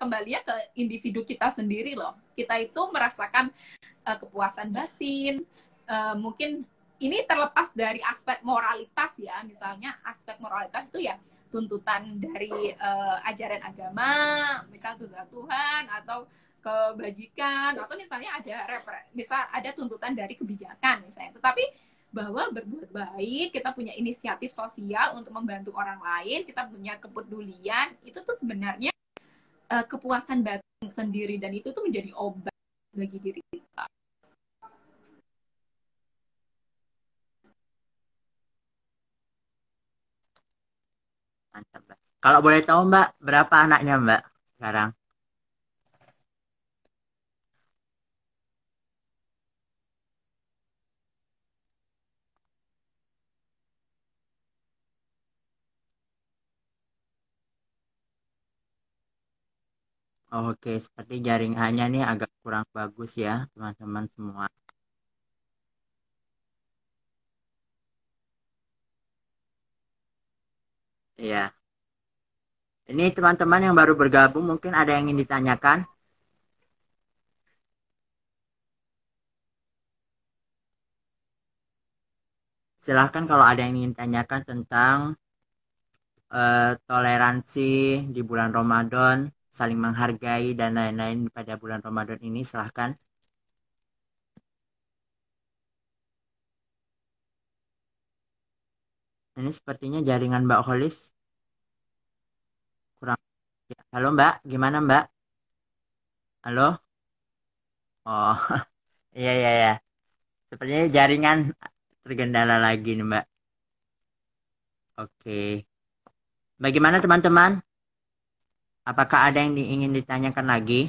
kembali 0.00 0.34
ke 0.42 0.56
individu 0.74 1.22
kita 1.22 1.46
sendiri 1.52 1.94
loh. 1.94 2.18
Kita 2.34 2.58
itu 2.58 2.80
merasakan 2.90 3.54
uh, 4.02 4.16
kepuasan 4.18 4.74
batin, 4.74 5.46
uh, 5.86 6.18
mungkin 6.18 6.66
ini 6.98 7.22
terlepas 7.22 7.70
dari 7.70 8.02
aspek 8.02 8.42
moralitas 8.42 9.14
ya, 9.20 9.38
misalnya 9.46 9.94
aspek 10.02 10.42
moralitas 10.42 10.90
itu 10.90 11.06
ya 11.06 11.18
tuntutan 11.52 12.16
dari 12.16 12.72
uh, 12.80 13.20
ajaran 13.28 13.60
agama, 13.60 14.10
misal 14.72 14.96
tuntutan 14.96 15.28
Tuhan 15.28 15.82
atau 16.02 16.24
kebajikan 16.62 17.74
atau 17.76 17.94
misalnya 17.98 18.38
ada 18.38 18.80
bisa 19.12 19.50
ada 19.52 19.70
tuntutan 19.76 20.16
dari 20.16 20.32
kebijakan 20.32 21.04
misalnya. 21.04 21.36
Tetapi 21.36 21.64
bahwa 22.12 22.48
berbuat 22.52 22.92
baik, 22.92 23.56
kita 23.56 23.72
punya 23.72 23.96
inisiatif 23.96 24.52
sosial 24.52 25.16
untuk 25.16 25.32
membantu 25.32 25.72
orang 25.72 25.96
lain, 26.00 26.44
kita 26.44 26.68
punya 26.68 27.00
kepedulian, 27.00 27.96
itu 28.04 28.20
tuh 28.20 28.36
sebenarnya 28.36 28.92
uh, 29.72 29.84
kepuasan 29.88 30.44
batin 30.44 30.92
sendiri 30.92 31.40
dan 31.40 31.56
itu 31.56 31.72
tuh 31.72 31.80
menjadi 31.80 32.12
obat 32.12 32.52
bagi 32.92 33.16
diri 33.16 33.40
kita. 33.48 33.88
Mantap, 41.52 41.80
Mbak. 41.86 41.98
Kalau 42.22 42.38
boleh 42.44 42.60
tahu, 42.68 42.80
Mbak, 42.90 43.06
berapa 43.26 43.54
anaknya, 43.64 43.94
Mbak, 44.04 44.20
sekarang? 44.56 44.88
Oke, 60.48 60.70
seperti 60.84 61.14
jaringannya 61.26 61.84
nih 61.92 62.02
agak 62.12 62.30
kurang 62.42 62.64
bagus 62.76 63.10
ya, 63.24 63.32
teman-teman 63.52 64.04
semua. 64.14 64.44
Iya. 71.22 71.52
Ini 72.92 73.04
teman-teman 73.16 73.60
yang 73.66 73.74
baru 73.80 73.94
bergabung 74.00 74.44
mungkin 74.50 74.72
ada 74.80 74.90
yang 74.94 75.04
ingin 75.10 75.20
ditanyakan. 75.22 75.78
Silahkan 82.84 83.24
kalau 83.30 83.44
ada 83.50 83.60
yang 83.66 83.74
ingin 83.80 83.94
tanyakan 83.98 84.40
tentang 84.50 84.98
uh, 86.38 86.70
toleransi 86.88 87.70
di 88.14 88.20
bulan 88.28 88.50
Ramadan 88.58 89.16
saling 89.58 89.78
menghargai 89.84 90.48
dan 90.60 90.70
lain-lain 90.78 91.18
pada 91.36 91.52
bulan 91.62 91.80
Ramadan 91.86 92.18
ini 92.28 92.40
silahkan 92.50 92.90
ini 99.40 99.50
sepertinya 99.58 100.00
jaringan 100.08 100.42
Mbak 100.48 100.60
Holis 100.66 100.96
kurang. 102.98 103.20
Halo 103.94 104.08
Mbak. 104.16 104.32
Gimana 104.52 104.78
Mbak? 104.86 105.04
Halo? 106.42 106.82
Oh 108.06 108.34
iya 109.18 109.30
iya 109.38 109.50
iya. 109.58 109.70
Sepertinya 110.50 110.84
jaringan 110.96 111.38
tergendala 112.04 112.56
lagi 112.66 112.90
nih 112.98 113.06
Mbak. 113.10 113.24
Oke. 114.96 115.66
Bagaimana 116.62 117.02
teman-teman? 117.04 117.60
Apakah 118.90 119.20
ada 119.30 119.38
yang 119.44 119.54
ingin 119.58 119.90
ditanyakan 119.98 120.46
lagi? 120.52 120.80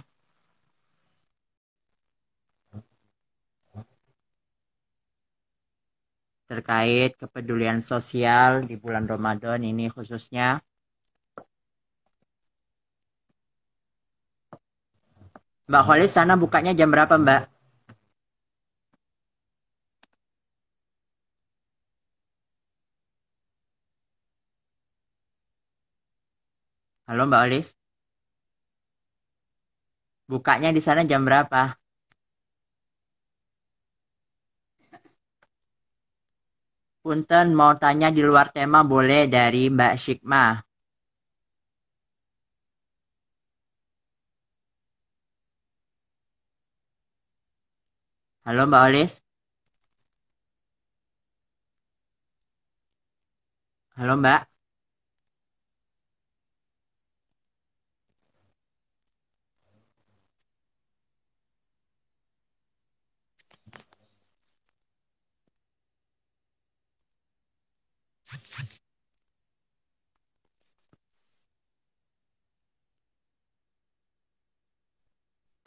Terkait 6.49 7.11
kepedulian 7.21 7.79
sosial 7.91 8.51
di 8.69 8.75
bulan 8.83 9.05
Ramadan 9.11 9.59
ini 9.71 9.85
khususnya. 9.95 10.59
Mbak 15.69 15.83
Kholis 15.87 16.11
sana 16.17 16.33
bukanya 16.43 16.71
jam 16.79 16.89
berapa 16.93 17.15
Mbak? 17.23 17.41
Halo 27.07 27.23
Mbak 27.27 27.41
Olis? 27.47 27.67
Bukanya 30.31 30.69
di 30.75 30.81
sana 30.87 31.01
jam 31.11 31.21
berapa? 31.27 31.82
Punten 37.03 37.47
mau 37.59 37.71
tanya 37.83 38.09
di 38.15 38.21
luar 38.29 38.47
tema 38.57 38.79
boleh 38.93 39.21
dari 39.35 39.63
Mbak 39.75 39.93
Shikma. 40.03 40.45
Halo 48.45 48.63
Mbak 48.67 48.81
Olis. 48.87 49.13
Halo 53.95 54.17
Mbak. 54.17 54.52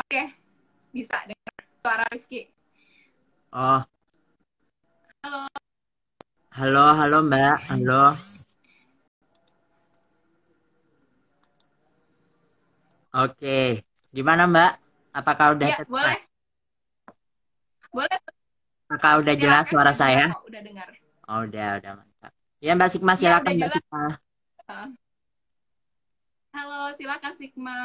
Oke, 0.06 0.22
bisa 0.94 1.18
dengar 1.26 1.58
suara 1.82 2.06
Rizky. 2.14 2.46
Oh. 3.50 3.82
Halo. 5.26 5.50
Halo, 6.54 6.86
halo 6.94 7.18
Mbak. 7.26 7.56
Halo. 7.74 8.14
Oke, 13.16 13.82
gimana 14.12 14.46
Mbak? 14.46 14.72
Apakah 15.16 15.58
udah 15.58 15.68
ya, 15.72 15.82
boleh. 15.88 16.20
Boleh. 17.90 18.20
Apakah 18.86 19.24
udah 19.24 19.34
jelas 19.34 19.66
suara 19.66 19.90
saya? 19.90 20.30
Udah 20.44 20.60
dengar. 20.60 20.92
Oh, 21.26 21.42
udah, 21.42 21.82
udah 21.82 21.92
mantap. 21.98 22.35
Ya 22.66 22.74
Mbak 22.74 22.98
Sikma 22.98 23.14
iya, 23.14 23.20
silakan 23.22 23.54
ya, 23.54 23.58
Mbak 23.62 23.72
Sikma. 23.78 24.04
Halo, 26.50 26.80
silakan 26.98 27.32
Sikma. 27.38 27.78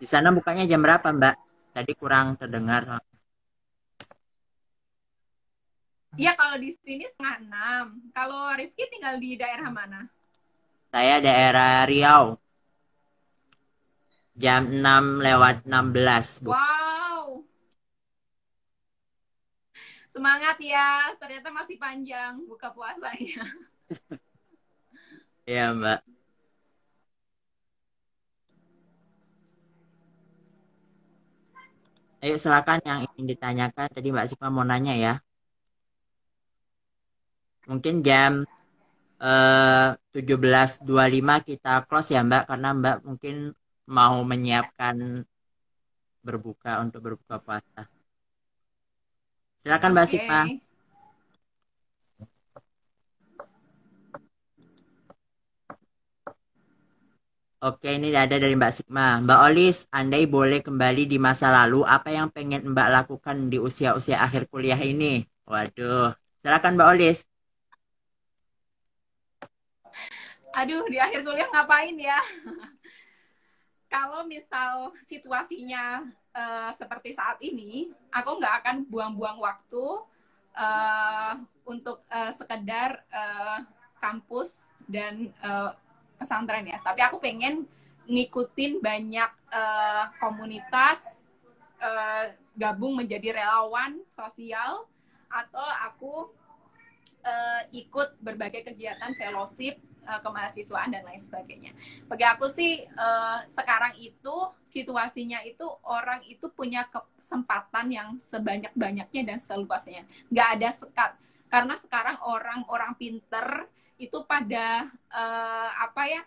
Di 0.00 0.08
sana 0.08 0.32
bukanya 0.32 0.64
jam 0.64 0.80
berapa 0.80 1.04
Mbak? 1.04 1.36
Tadi 1.76 1.92
kurang 2.00 2.40
terdengar. 2.40 3.04
Iya 6.16 6.32
kalau 6.32 6.56
di 6.56 6.72
sini 6.80 7.04
setengah 7.12 7.44
enam. 7.44 7.84
Kalau 8.16 8.56
Rifki 8.56 8.88
tinggal 8.88 9.20
di 9.20 9.36
daerah 9.36 9.68
mana? 9.68 10.00
Saya 10.88 11.20
daerah 11.20 11.84
Riau 11.84 12.40
jam 14.36 14.68
6 14.68 15.20
lewat 15.20 15.64
16. 15.68 16.44
Bu. 16.44 16.50
Wow. 16.52 17.44
Semangat 20.08 20.60
ya, 20.60 21.12
ternyata 21.16 21.48
masih 21.48 21.76
panjang 21.80 22.36
buka 22.44 22.68
puasanya. 22.72 23.44
Iya, 25.42 25.74
Mbak. 25.74 25.98
Ayo 32.22 32.38
silakan 32.38 32.78
yang 32.86 33.00
ingin 33.10 33.26
ditanyakan. 33.34 33.90
Tadi 33.90 34.08
Mbak 34.14 34.26
Sikma 34.30 34.48
mau 34.54 34.62
nanya 34.62 34.94
ya. 34.94 35.12
Mungkin 37.66 37.94
jam 38.06 38.46
eh, 39.18 39.88
17.25 40.14 40.86
kita 41.48 41.72
close 41.90 42.14
ya 42.14 42.22
Mbak. 42.22 42.42
Karena 42.46 42.68
Mbak 42.78 42.96
mungkin 43.02 43.34
mau 43.92 44.24
menyiapkan 44.24 44.96
berbuka 46.24 46.80
untuk 46.80 47.00
berbuka 47.04 47.36
puasa. 47.44 47.82
Silakan 49.60 49.92
Mbak 49.92 50.06
okay. 50.08 50.12
Sikma. 50.16 50.40
Oke, 57.62 57.94
ini 57.94 58.10
ada 58.10 58.42
dari 58.42 58.58
Mbak 58.58 58.72
Sikma. 58.74 59.22
Mbak 59.22 59.40
Olis, 59.46 59.86
andai 59.94 60.26
boleh 60.26 60.66
kembali 60.66 61.06
di 61.06 61.14
masa 61.22 61.46
lalu, 61.54 61.86
apa 61.86 62.10
yang 62.10 62.26
pengen 62.34 62.74
Mbak 62.74 62.88
lakukan 62.90 63.36
di 63.54 63.62
usia-usia 63.62 64.18
akhir 64.18 64.50
kuliah 64.50 64.80
ini? 64.82 65.22
Waduh, 65.46 66.10
silakan 66.42 66.74
Mbak 66.74 66.88
Olis. 66.90 67.18
Aduh, 70.58 70.82
di 70.90 70.98
akhir 70.98 71.22
kuliah 71.22 71.46
ngapain 71.54 71.94
ya? 72.02 72.18
kalau 73.92 74.24
misal 74.24 74.96
situasinya 75.04 76.08
uh, 76.32 76.72
seperti 76.72 77.12
saat 77.12 77.36
ini, 77.44 77.92
aku 78.08 78.40
nggak 78.40 78.64
akan 78.64 78.76
buang-buang 78.88 79.36
waktu 79.36 79.84
uh, 80.56 81.36
untuk 81.68 82.00
uh, 82.08 82.32
sekedar 82.32 83.04
uh, 83.12 83.60
kampus 84.00 84.64
dan 84.88 85.28
uh, 85.44 85.76
pesantren 86.16 86.64
ya. 86.64 86.80
Tapi 86.80 87.04
aku 87.04 87.20
pengen 87.20 87.68
ngikutin 88.08 88.80
banyak 88.80 89.30
uh, 89.52 90.08
komunitas, 90.16 91.20
uh, 91.76 92.32
gabung 92.56 92.96
menjadi 92.96 93.36
relawan 93.36 94.00
sosial, 94.08 94.88
atau 95.28 95.66
aku 95.84 96.14
uh, 97.28 97.62
ikut 97.76 98.16
berbagai 98.24 98.72
kegiatan 98.72 99.12
fellowship 99.20 99.76
uh, 100.06 100.20
kemahasiswaan 100.20 100.90
dan 100.92 101.02
lain 101.06 101.20
sebagainya. 101.20 101.72
Bagi 102.06 102.24
aku 102.26 102.46
sih 102.50 102.82
uh, 102.96 103.40
sekarang 103.46 103.94
itu 103.98 104.36
situasinya 104.66 105.42
itu 105.46 105.64
orang 105.86 106.22
itu 106.26 106.48
punya 106.52 106.86
kesempatan 106.88 107.86
yang 107.90 108.08
sebanyak-banyaknya 108.16 109.22
dan 109.34 109.38
seluasnya. 109.38 110.06
Nggak 110.30 110.48
ada 110.58 110.68
sekat 110.70 111.10
karena 111.52 111.76
sekarang 111.76 112.16
orang-orang 112.24 112.96
pinter 112.96 113.68
itu 114.00 114.24
pada 114.24 114.88
uh, 115.12 115.70
apa 115.84 116.02
ya 116.08 116.22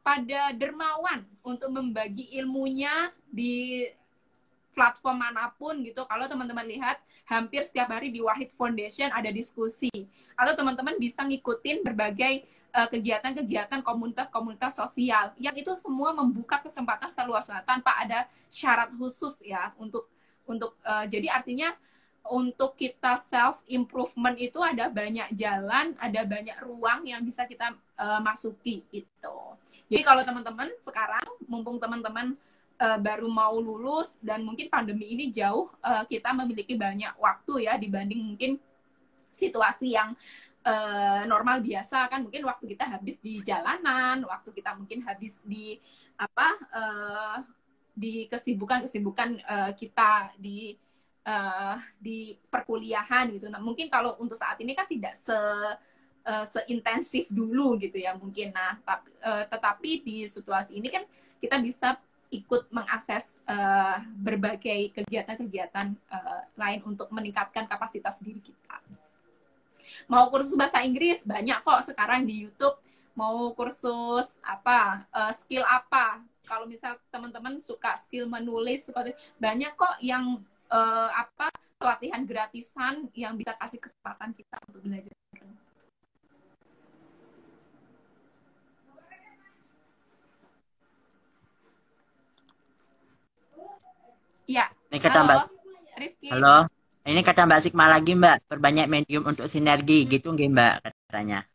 pada 0.00 0.56
dermawan 0.56 1.28
untuk 1.44 1.68
membagi 1.68 2.32
ilmunya 2.40 3.12
di 3.28 3.84
platform 4.72 5.20
mana 5.20 5.50
pun 5.58 5.76
gitu. 5.82 6.06
Kalau 6.06 6.30
teman-teman 6.30 6.64
lihat, 6.64 7.02
hampir 7.26 7.66
setiap 7.66 7.90
hari 7.90 8.14
di 8.14 8.22
Wahid 8.22 8.54
Foundation 8.54 9.10
ada 9.10 9.28
diskusi. 9.28 9.90
Atau 10.38 10.54
teman-teman 10.54 10.96
bisa 10.96 11.26
ngikutin 11.26 11.82
berbagai 11.82 12.46
eh, 12.48 12.88
kegiatan-kegiatan 12.88 13.82
komunitas-komunitas 13.82 14.78
sosial. 14.78 15.34
Yang 15.36 15.66
itu 15.66 15.72
semua 15.82 16.14
membuka 16.14 16.62
kesempatan 16.62 17.10
seluas-luasnya 17.10 17.66
tanpa 17.66 17.98
ada 17.98 18.26
syarat 18.48 18.90
khusus 18.94 19.34
ya 19.42 19.74
untuk 19.78 20.06
untuk 20.50 20.74
uh, 20.82 21.06
jadi 21.06 21.30
artinya 21.30 21.70
untuk 22.26 22.76
kita 22.76 23.16
self 23.16 23.64
improvement 23.70 24.36
itu 24.36 24.60
ada 24.60 24.92
banyak 24.92 25.32
jalan, 25.32 25.96
ada 25.96 26.20
banyak 26.26 26.58
ruang 26.60 27.08
yang 27.08 27.24
bisa 27.24 27.48
kita 27.48 27.72
uh, 27.96 28.20
masuki 28.20 28.84
itu. 28.92 29.36
Jadi 29.90 30.02
kalau 30.06 30.22
teman-teman 30.22 30.68
sekarang 30.84 31.24
mumpung 31.50 31.82
teman-teman 31.82 32.38
uh, 32.80 32.98
baru 32.98 33.28
mau 33.28 33.60
lulus 33.60 34.16
dan 34.24 34.42
mungkin 34.42 34.72
pandemi 34.72 35.12
ini 35.12 35.28
jauh 35.28 35.68
uh, 35.84 36.02
kita 36.08 36.32
memiliki 36.32 36.74
banyak 36.74 37.12
waktu 37.20 37.68
ya 37.68 37.76
dibanding 37.76 38.24
mungkin 38.24 38.56
situasi 39.30 39.94
yang 39.94 40.16
uh, 40.64 41.22
normal 41.28 41.60
biasa 41.60 42.08
kan 42.10 42.24
mungkin 42.24 42.42
waktu 42.48 42.74
kita 42.74 42.88
habis 42.88 43.20
di 43.20 43.38
jalanan, 43.44 44.24
waktu 44.26 44.50
kita 44.50 44.74
mungkin 44.76 45.04
habis 45.04 45.38
di 45.44 45.76
apa 46.16 46.48
uh, 46.72 47.38
di 47.94 48.26
kesibukan-kesibukan 48.32 49.44
uh, 49.44 49.70
kita 49.76 50.32
di 50.40 50.74
uh, 51.28 51.76
di 52.00 52.36
perkuliahan 52.48 53.28
gitu. 53.36 53.46
Nah, 53.52 53.60
mungkin 53.60 53.92
kalau 53.92 54.16
untuk 54.18 54.36
saat 54.38 54.56
ini 54.60 54.72
kan 54.72 54.88
tidak 54.88 55.16
se 55.16 55.36
uh, 56.24 56.44
seintensif 56.46 57.28
dulu 57.28 57.76
gitu 57.80 58.00
ya 58.00 58.16
mungkin. 58.16 58.52
Nah, 58.52 58.80
tapi, 58.84 59.08
uh, 59.20 59.44
tetapi 59.48 59.90
di 60.04 60.16
situasi 60.24 60.76
ini 60.76 60.88
kan 60.88 61.04
kita 61.40 61.56
bisa 61.60 61.96
ikut 62.30 62.70
mengakses 62.70 63.34
uh, 63.50 63.98
berbagai 64.22 64.94
kegiatan-kegiatan 64.94 65.92
uh, 66.10 66.42
lain 66.54 66.80
untuk 66.86 67.10
meningkatkan 67.10 67.66
kapasitas 67.66 68.22
diri 68.22 68.38
kita. 68.38 68.78
Mau 70.06 70.30
kursus 70.30 70.54
bahasa 70.54 70.80
Inggris 70.86 71.26
banyak 71.26 71.58
kok 71.66 71.90
sekarang 71.90 72.22
di 72.24 72.46
YouTube. 72.46 72.78
Mau 73.18 73.50
kursus 73.58 74.38
apa 74.46 75.04
uh, 75.10 75.34
skill 75.34 75.66
apa? 75.66 76.22
Kalau 76.46 76.64
misal 76.64 76.96
teman-teman 77.10 77.58
suka 77.58 77.98
skill 77.98 78.30
menulis, 78.30 78.86
suka 78.86 79.10
banyak 79.36 79.74
kok 79.74 79.98
yang 79.98 80.38
uh, 80.70 81.10
apa 81.10 81.50
pelatihan 81.76 82.22
gratisan 82.22 83.10
yang 83.12 83.34
bisa 83.34 83.52
kasih 83.58 83.82
kesempatan 83.82 84.30
kita 84.32 84.56
untuk 84.70 84.86
belajar. 84.86 85.14
Iya. 94.50 94.66
Ini 94.90 94.98
kata 94.98 95.18
Halo, 95.22 95.26
Mbak. 95.30 95.40
Rifki. 95.94 96.28
Halo. 96.34 96.56
Ini 97.06 97.20
kata 97.22 97.46
Mbak 97.46 97.60
Sikma 97.62 97.86
lagi 97.86 98.12
Mbak, 98.18 98.36
perbanyak 98.50 98.86
medium 98.90 99.22
untuk 99.24 99.46
sinergi 99.46 100.10
gitu 100.10 100.34
nggih 100.34 100.50
Mbak 100.50 100.74
katanya. 101.06 101.46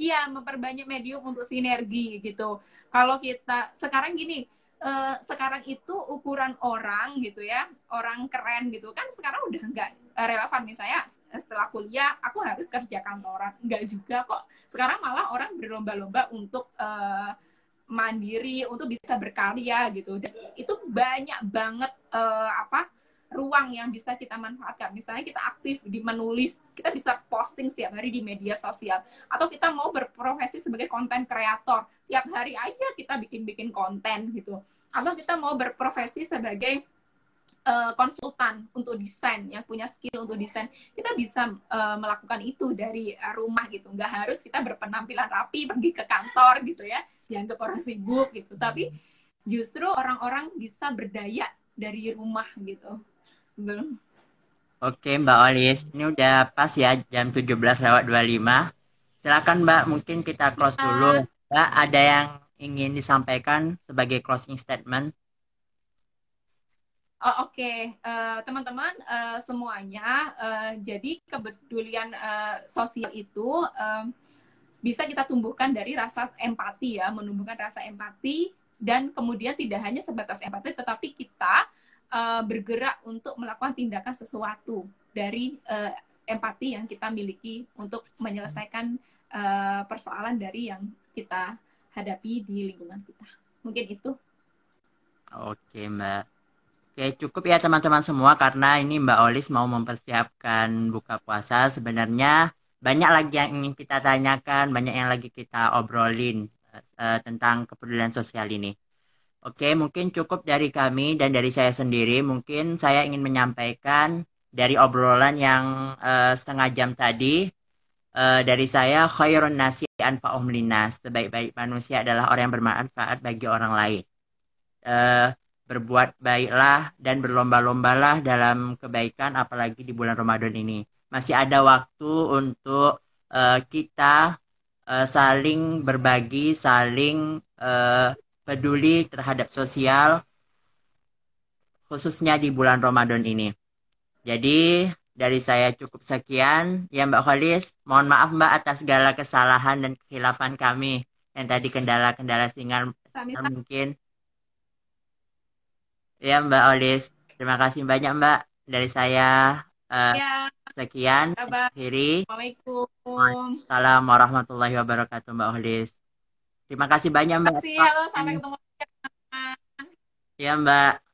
Iya, 0.00 0.30
memperbanyak 0.32 0.86
medium 0.88 1.20
untuk 1.26 1.44
sinergi 1.44 2.22
gitu. 2.24 2.62
Kalau 2.88 3.20
kita 3.20 3.76
sekarang 3.76 4.16
gini, 4.16 4.48
uh, 4.80 5.20
sekarang 5.20 5.60
itu 5.68 5.92
ukuran 5.92 6.56
orang 6.64 7.20
gitu 7.20 7.44
ya, 7.44 7.68
orang 7.92 8.24
keren 8.32 8.72
gitu 8.72 8.96
kan 8.96 9.04
sekarang 9.12 9.52
udah 9.52 9.60
nggak 9.60 9.90
relevan 10.16 10.62
misalnya 10.64 11.04
setelah 11.36 11.68
kuliah 11.68 12.16
aku 12.24 12.40
harus 12.40 12.64
kerja 12.64 13.04
kantoran, 13.04 13.52
nggak 13.60 13.82
juga 13.84 14.24
kok. 14.24 14.48
Sekarang 14.64 15.04
malah 15.04 15.34
orang 15.36 15.52
berlomba-lomba 15.60 16.32
untuk 16.32 16.72
uh, 16.80 17.36
mandiri 17.90 18.64
untuk 18.70 18.86
bisa 18.86 19.18
berkarya 19.18 19.90
gitu. 19.90 20.16
Dan 20.22 20.30
itu 20.54 20.72
banyak 20.86 21.42
banget 21.44 21.92
uh, 22.14 22.50
apa 22.64 22.86
ruang 23.30 23.70
yang 23.70 23.90
bisa 23.90 24.18
kita 24.18 24.34
manfaatkan. 24.34 24.90
Misalnya 24.90 25.22
kita 25.22 25.42
aktif 25.42 25.78
di 25.86 26.02
menulis 26.02 26.58
kita 26.74 26.90
bisa 26.90 27.18
posting 27.30 27.70
setiap 27.70 27.94
hari 27.94 28.10
di 28.10 28.22
media 28.22 28.54
sosial. 28.58 29.02
Atau 29.30 29.50
kita 29.50 29.70
mau 29.70 29.90
berprofesi 29.94 30.58
sebagai 30.58 30.90
konten 30.90 31.26
kreator 31.26 31.86
tiap 32.06 32.26
hari 32.30 32.58
aja 32.58 32.86
kita 32.98 33.18
bikin-bikin 33.22 33.70
konten 33.70 34.34
gitu. 34.34 34.58
Atau 34.90 35.14
kita 35.14 35.38
mau 35.38 35.54
berprofesi 35.54 36.26
sebagai 36.26 36.82
uh, 37.66 37.92
konsultan 37.96 38.68
untuk 38.72 38.96
desain 38.96 39.48
yang 39.48 39.64
punya 39.64 39.84
skill 39.84 40.24
untuk 40.24 40.36
desain 40.36 40.68
kita 40.96 41.12
bisa 41.16 41.52
uh, 41.68 41.96
melakukan 42.00 42.40
itu 42.40 42.72
dari 42.72 43.16
uh, 43.16 43.34
rumah 43.36 43.66
gitu 43.68 43.92
nggak 43.92 44.10
harus 44.24 44.38
kita 44.40 44.60
berpenampilan 44.64 45.28
rapi 45.28 45.68
pergi 45.68 45.90
ke 45.92 46.04
kantor 46.04 46.64
gitu 46.64 46.84
ya 46.86 47.00
dianggap 47.28 47.58
orang 47.60 47.80
sibuk 47.80 48.32
gitu 48.32 48.56
tapi 48.56 48.92
justru 49.44 49.88
orang-orang 49.88 50.52
bisa 50.56 50.92
berdaya 50.92 51.48
dari 51.76 52.12
rumah 52.12 52.48
gitu 52.60 53.00
belum 53.56 53.96
Oke 54.80 55.12
Mbak 55.20 55.38
Olis, 55.44 55.84
ini 55.92 56.08
udah 56.08 56.56
pas 56.56 56.72
ya 56.72 56.96
jam 57.12 57.28
17 57.28 57.44
lewat 57.52 58.08
25. 58.08 58.72
Silakan 59.20 59.58
Mbak, 59.60 59.82
mungkin 59.92 60.24
kita 60.24 60.56
close 60.56 60.80
dulu. 60.80 61.20
Mbak, 61.52 61.68
ada 61.68 62.00
yang 62.00 62.26
ingin 62.56 62.96
disampaikan 62.96 63.76
sebagai 63.84 64.24
closing 64.24 64.56
statement? 64.56 65.12
Oh, 67.20 67.44
Oke, 67.44 67.60
okay. 67.60 67.78
uh, 68.00 68.40
eh, 68.40 68.48
teman-teman 68.48 68.96
uh, 69.04 69.36
semuanya, 69.44 70.32
uh, 70.40 70.72
jadi 70.80 71.20
kepedulian 71.28 72.16
uh, 72.16 72.64
sosial 72.64 73.12
itu 73.12 73.60
uh, 73.60 74.08
bisa 74.80 75.04
kita 75.04 75.28
tumbuhkan 75.28 75.68
dari 75.68 75.92
rasa 75.92 76.32
empati 76.40 76.96
ya, 76.96 77.12
menumbuhkan 77.12 77.60
rasa 77.60 77.84
empati 77.84 78.56
dan 78.80 79.12
kemudian 79.12 79.52
tidak 79.52 79.84
hanya 79.84 80.00
sebatas 80.00 80.40
empati, 80.40 80.72
tetapi 80.72 81.12
kita 81.12 81.68
uh, 82.08 82.40
bergerak 82.40 83.04
untuk 83.04 83.36
melakukan 83.36 83.76
tindakan 83.76 84.16
sesuatu 84.16 84.88
dari 85.12 85.60
uh, 85.68 85.92
empati 86.24 86.72
yang 86.72 86.88
kita 86.88 87.12
miliki 87.12 87.68
untuk 87.76 88.00
menyelesaikan 88.16 88.96
uh, 89.28 89.84
persoalan 89.84 90.40
dari 90.40 90.72
yang 90.72 90.88
kita 91.12 91.52
hadapi 91.92 92.48
di 92.48 92.72
lingkungan 92.72 93.04
kita. 93.04 93.28
Mungkin 93.60 93.84
itu. 93.92 94.10
Oke, 95.36 95.84
Mbak. 95.84 96.39
Oke, 96.90 97.14
cukup 97.22 97.46
ya 97.46 97.62
teman-teman 97.62 98.02
semua 98.02 98.34
karena 98.34 98.82
ini 98.82 98.98
Mbak 98.98 99.18
Olis 99.22 99.46
mau 99.54 99.62
mempersiapkan 99.70 100.90
buka 100.90 101.22
puasa. 101.22 101.70
Sebenarnya 101.70 102.50
banyak 102.82 103.10
lagi 103.16 103.34
yang 103.38 103.50
ingin 103.62 103.78
kita 103.78 104.02
tanyakan, 104.02 104.74
banyak 104.74 104.94
yang 104.98 105.06
lagi 105.06 105.30
kita 105.30 105.78
obrolin 105.78 106.50
uh, 106.98 107.18
tentang 107.22 107.62
kepedulian 107.70 108.10
sosial 108.10 108.50
ini. 108.50 108.74
Oke, 109.46 109.72
mungkin 109.78 110.10
cukup 110.10 110.42
dari 110.42 110.74
kami 110.74 111.14
dan 111.14 111.30
dari 111.30 111.54
saya 111.54 111.70
sendiri. 111.70 112.26
Mungkin 112.26 112.74
saya 112.82 113.06
ingin 113.06 113.22
menyampaikan 113.22 114.26
dari 114.50 114.74
obrolan 114.74 115.38
yang 115.38 115.94
uh, 115.94 116.34
setengah 116.34 116.68
jam 116.74 116.90
tadi. 116.98 117.46
Uh, 118.10 118.42
dari 118.42 118.66
saya, 118.66 119.06
khairun 119.06 119.54
nasi 119.54 119.86
anfa'um 119.94 120.50
linas. 120.50 120.98
Sebaik-baik 120.98 121.54
manusia 121.54 122.02
adalah 122.02 122.34
orang 122.34 122.50
yang 122.50 122.54
bermanfaat 122.58 123.22
bagi 123.22 123.46
orang 123.46 123.72
lain. 123.78 124.02
Uh, 124.82 125.30
berbuat 125.70 126.18
baiklah 126.18 126.90
dan 126.98 127.22
berlomba-lombalah 127.22 128.18
dalam 128.26 128.74
kebaikan 128.74 129.38
apalagi 129.38 129.86
di 129.86 129.94
bulan 129.94 130.18
Ramadan 130.18 130.50
ini. 130.50 130.82
Masih 131.14 131.38
ada 131.38 131.62
waktu 131.62 132.10
untuk 132.10 132.98
uh, 133.30 133.58
kita 133.70 134.34
uh, 134.90 135.06
saling 135.06 135.86
berbagi, 135.86 136.58
saling 136.58 137.38
uh, 137.62 138.10
peduli 138.42 139.06
terhadap 139.06 139.54
sosial 139.54 140.26
khususnya 141.86 142.34
di 142.34 142.50
bulan 142.50 142.82
Ramadan 142.82 143.22
ini. 143.22 143.54
Jadi 144.26 144.90
dari 145.14 145.38
saya 145.38 145.70
cukup 145.70 146.02
sekian. 146.02 146.90
Ya 146.90 147.06
Mbak 147.06 147.22
Kholis, 147.22 147.78
mohon 147.86 148.10
maaf 148.10 148.34
Mbak 148.34 148.52
atas 148.62 148.82
segala 148.82 149.14
kesalahan 149.14 149.86
dan 149.86 149.92
kekhilafan 149.94 150.58
kami 150.58 151.06
yang 151.34 151.46
tadi 151.46 151.70
kendala-kendala 151.70 152.50
singal 152.50 152.90
mungkin 153.46 153.94
Ya 156.20 156.36
Mbak 156.44 156.64
Olis, 156.76 157.08
terima 157.40 157.56
kasih 157.56 157.80
banyak 157.88 158.12
Mbak 158.12 158.38
dari 158.68 158.88
saya. 158.92 159.56
Uh, 159.88 160.12
ya. 160.12 160.52
Sekian. 160.76 161.32
Akhiri. 161.32 162.28
Assalamualaikum. 162.28 163.56
Assalamualaikum 163.64 164.12
warahmatullahi 164.12 164.74
wabarakatuh 164.76 165.32
Mbak 165.32 165.50
Olis. 165.56 165.96
Terima 166.68 166.92
kasih 166.92 167.08
banyak 167.08 167.40
Mbak. 167.40 167.64
Terima 167.64 167.64
kasih. 167.64 167.76
Halo, 167.80 168.02
sampai 168.12 168.32
ketemu. 168.36 168.56
Ya 170.36 170.52
Mbak. 170.60 171.09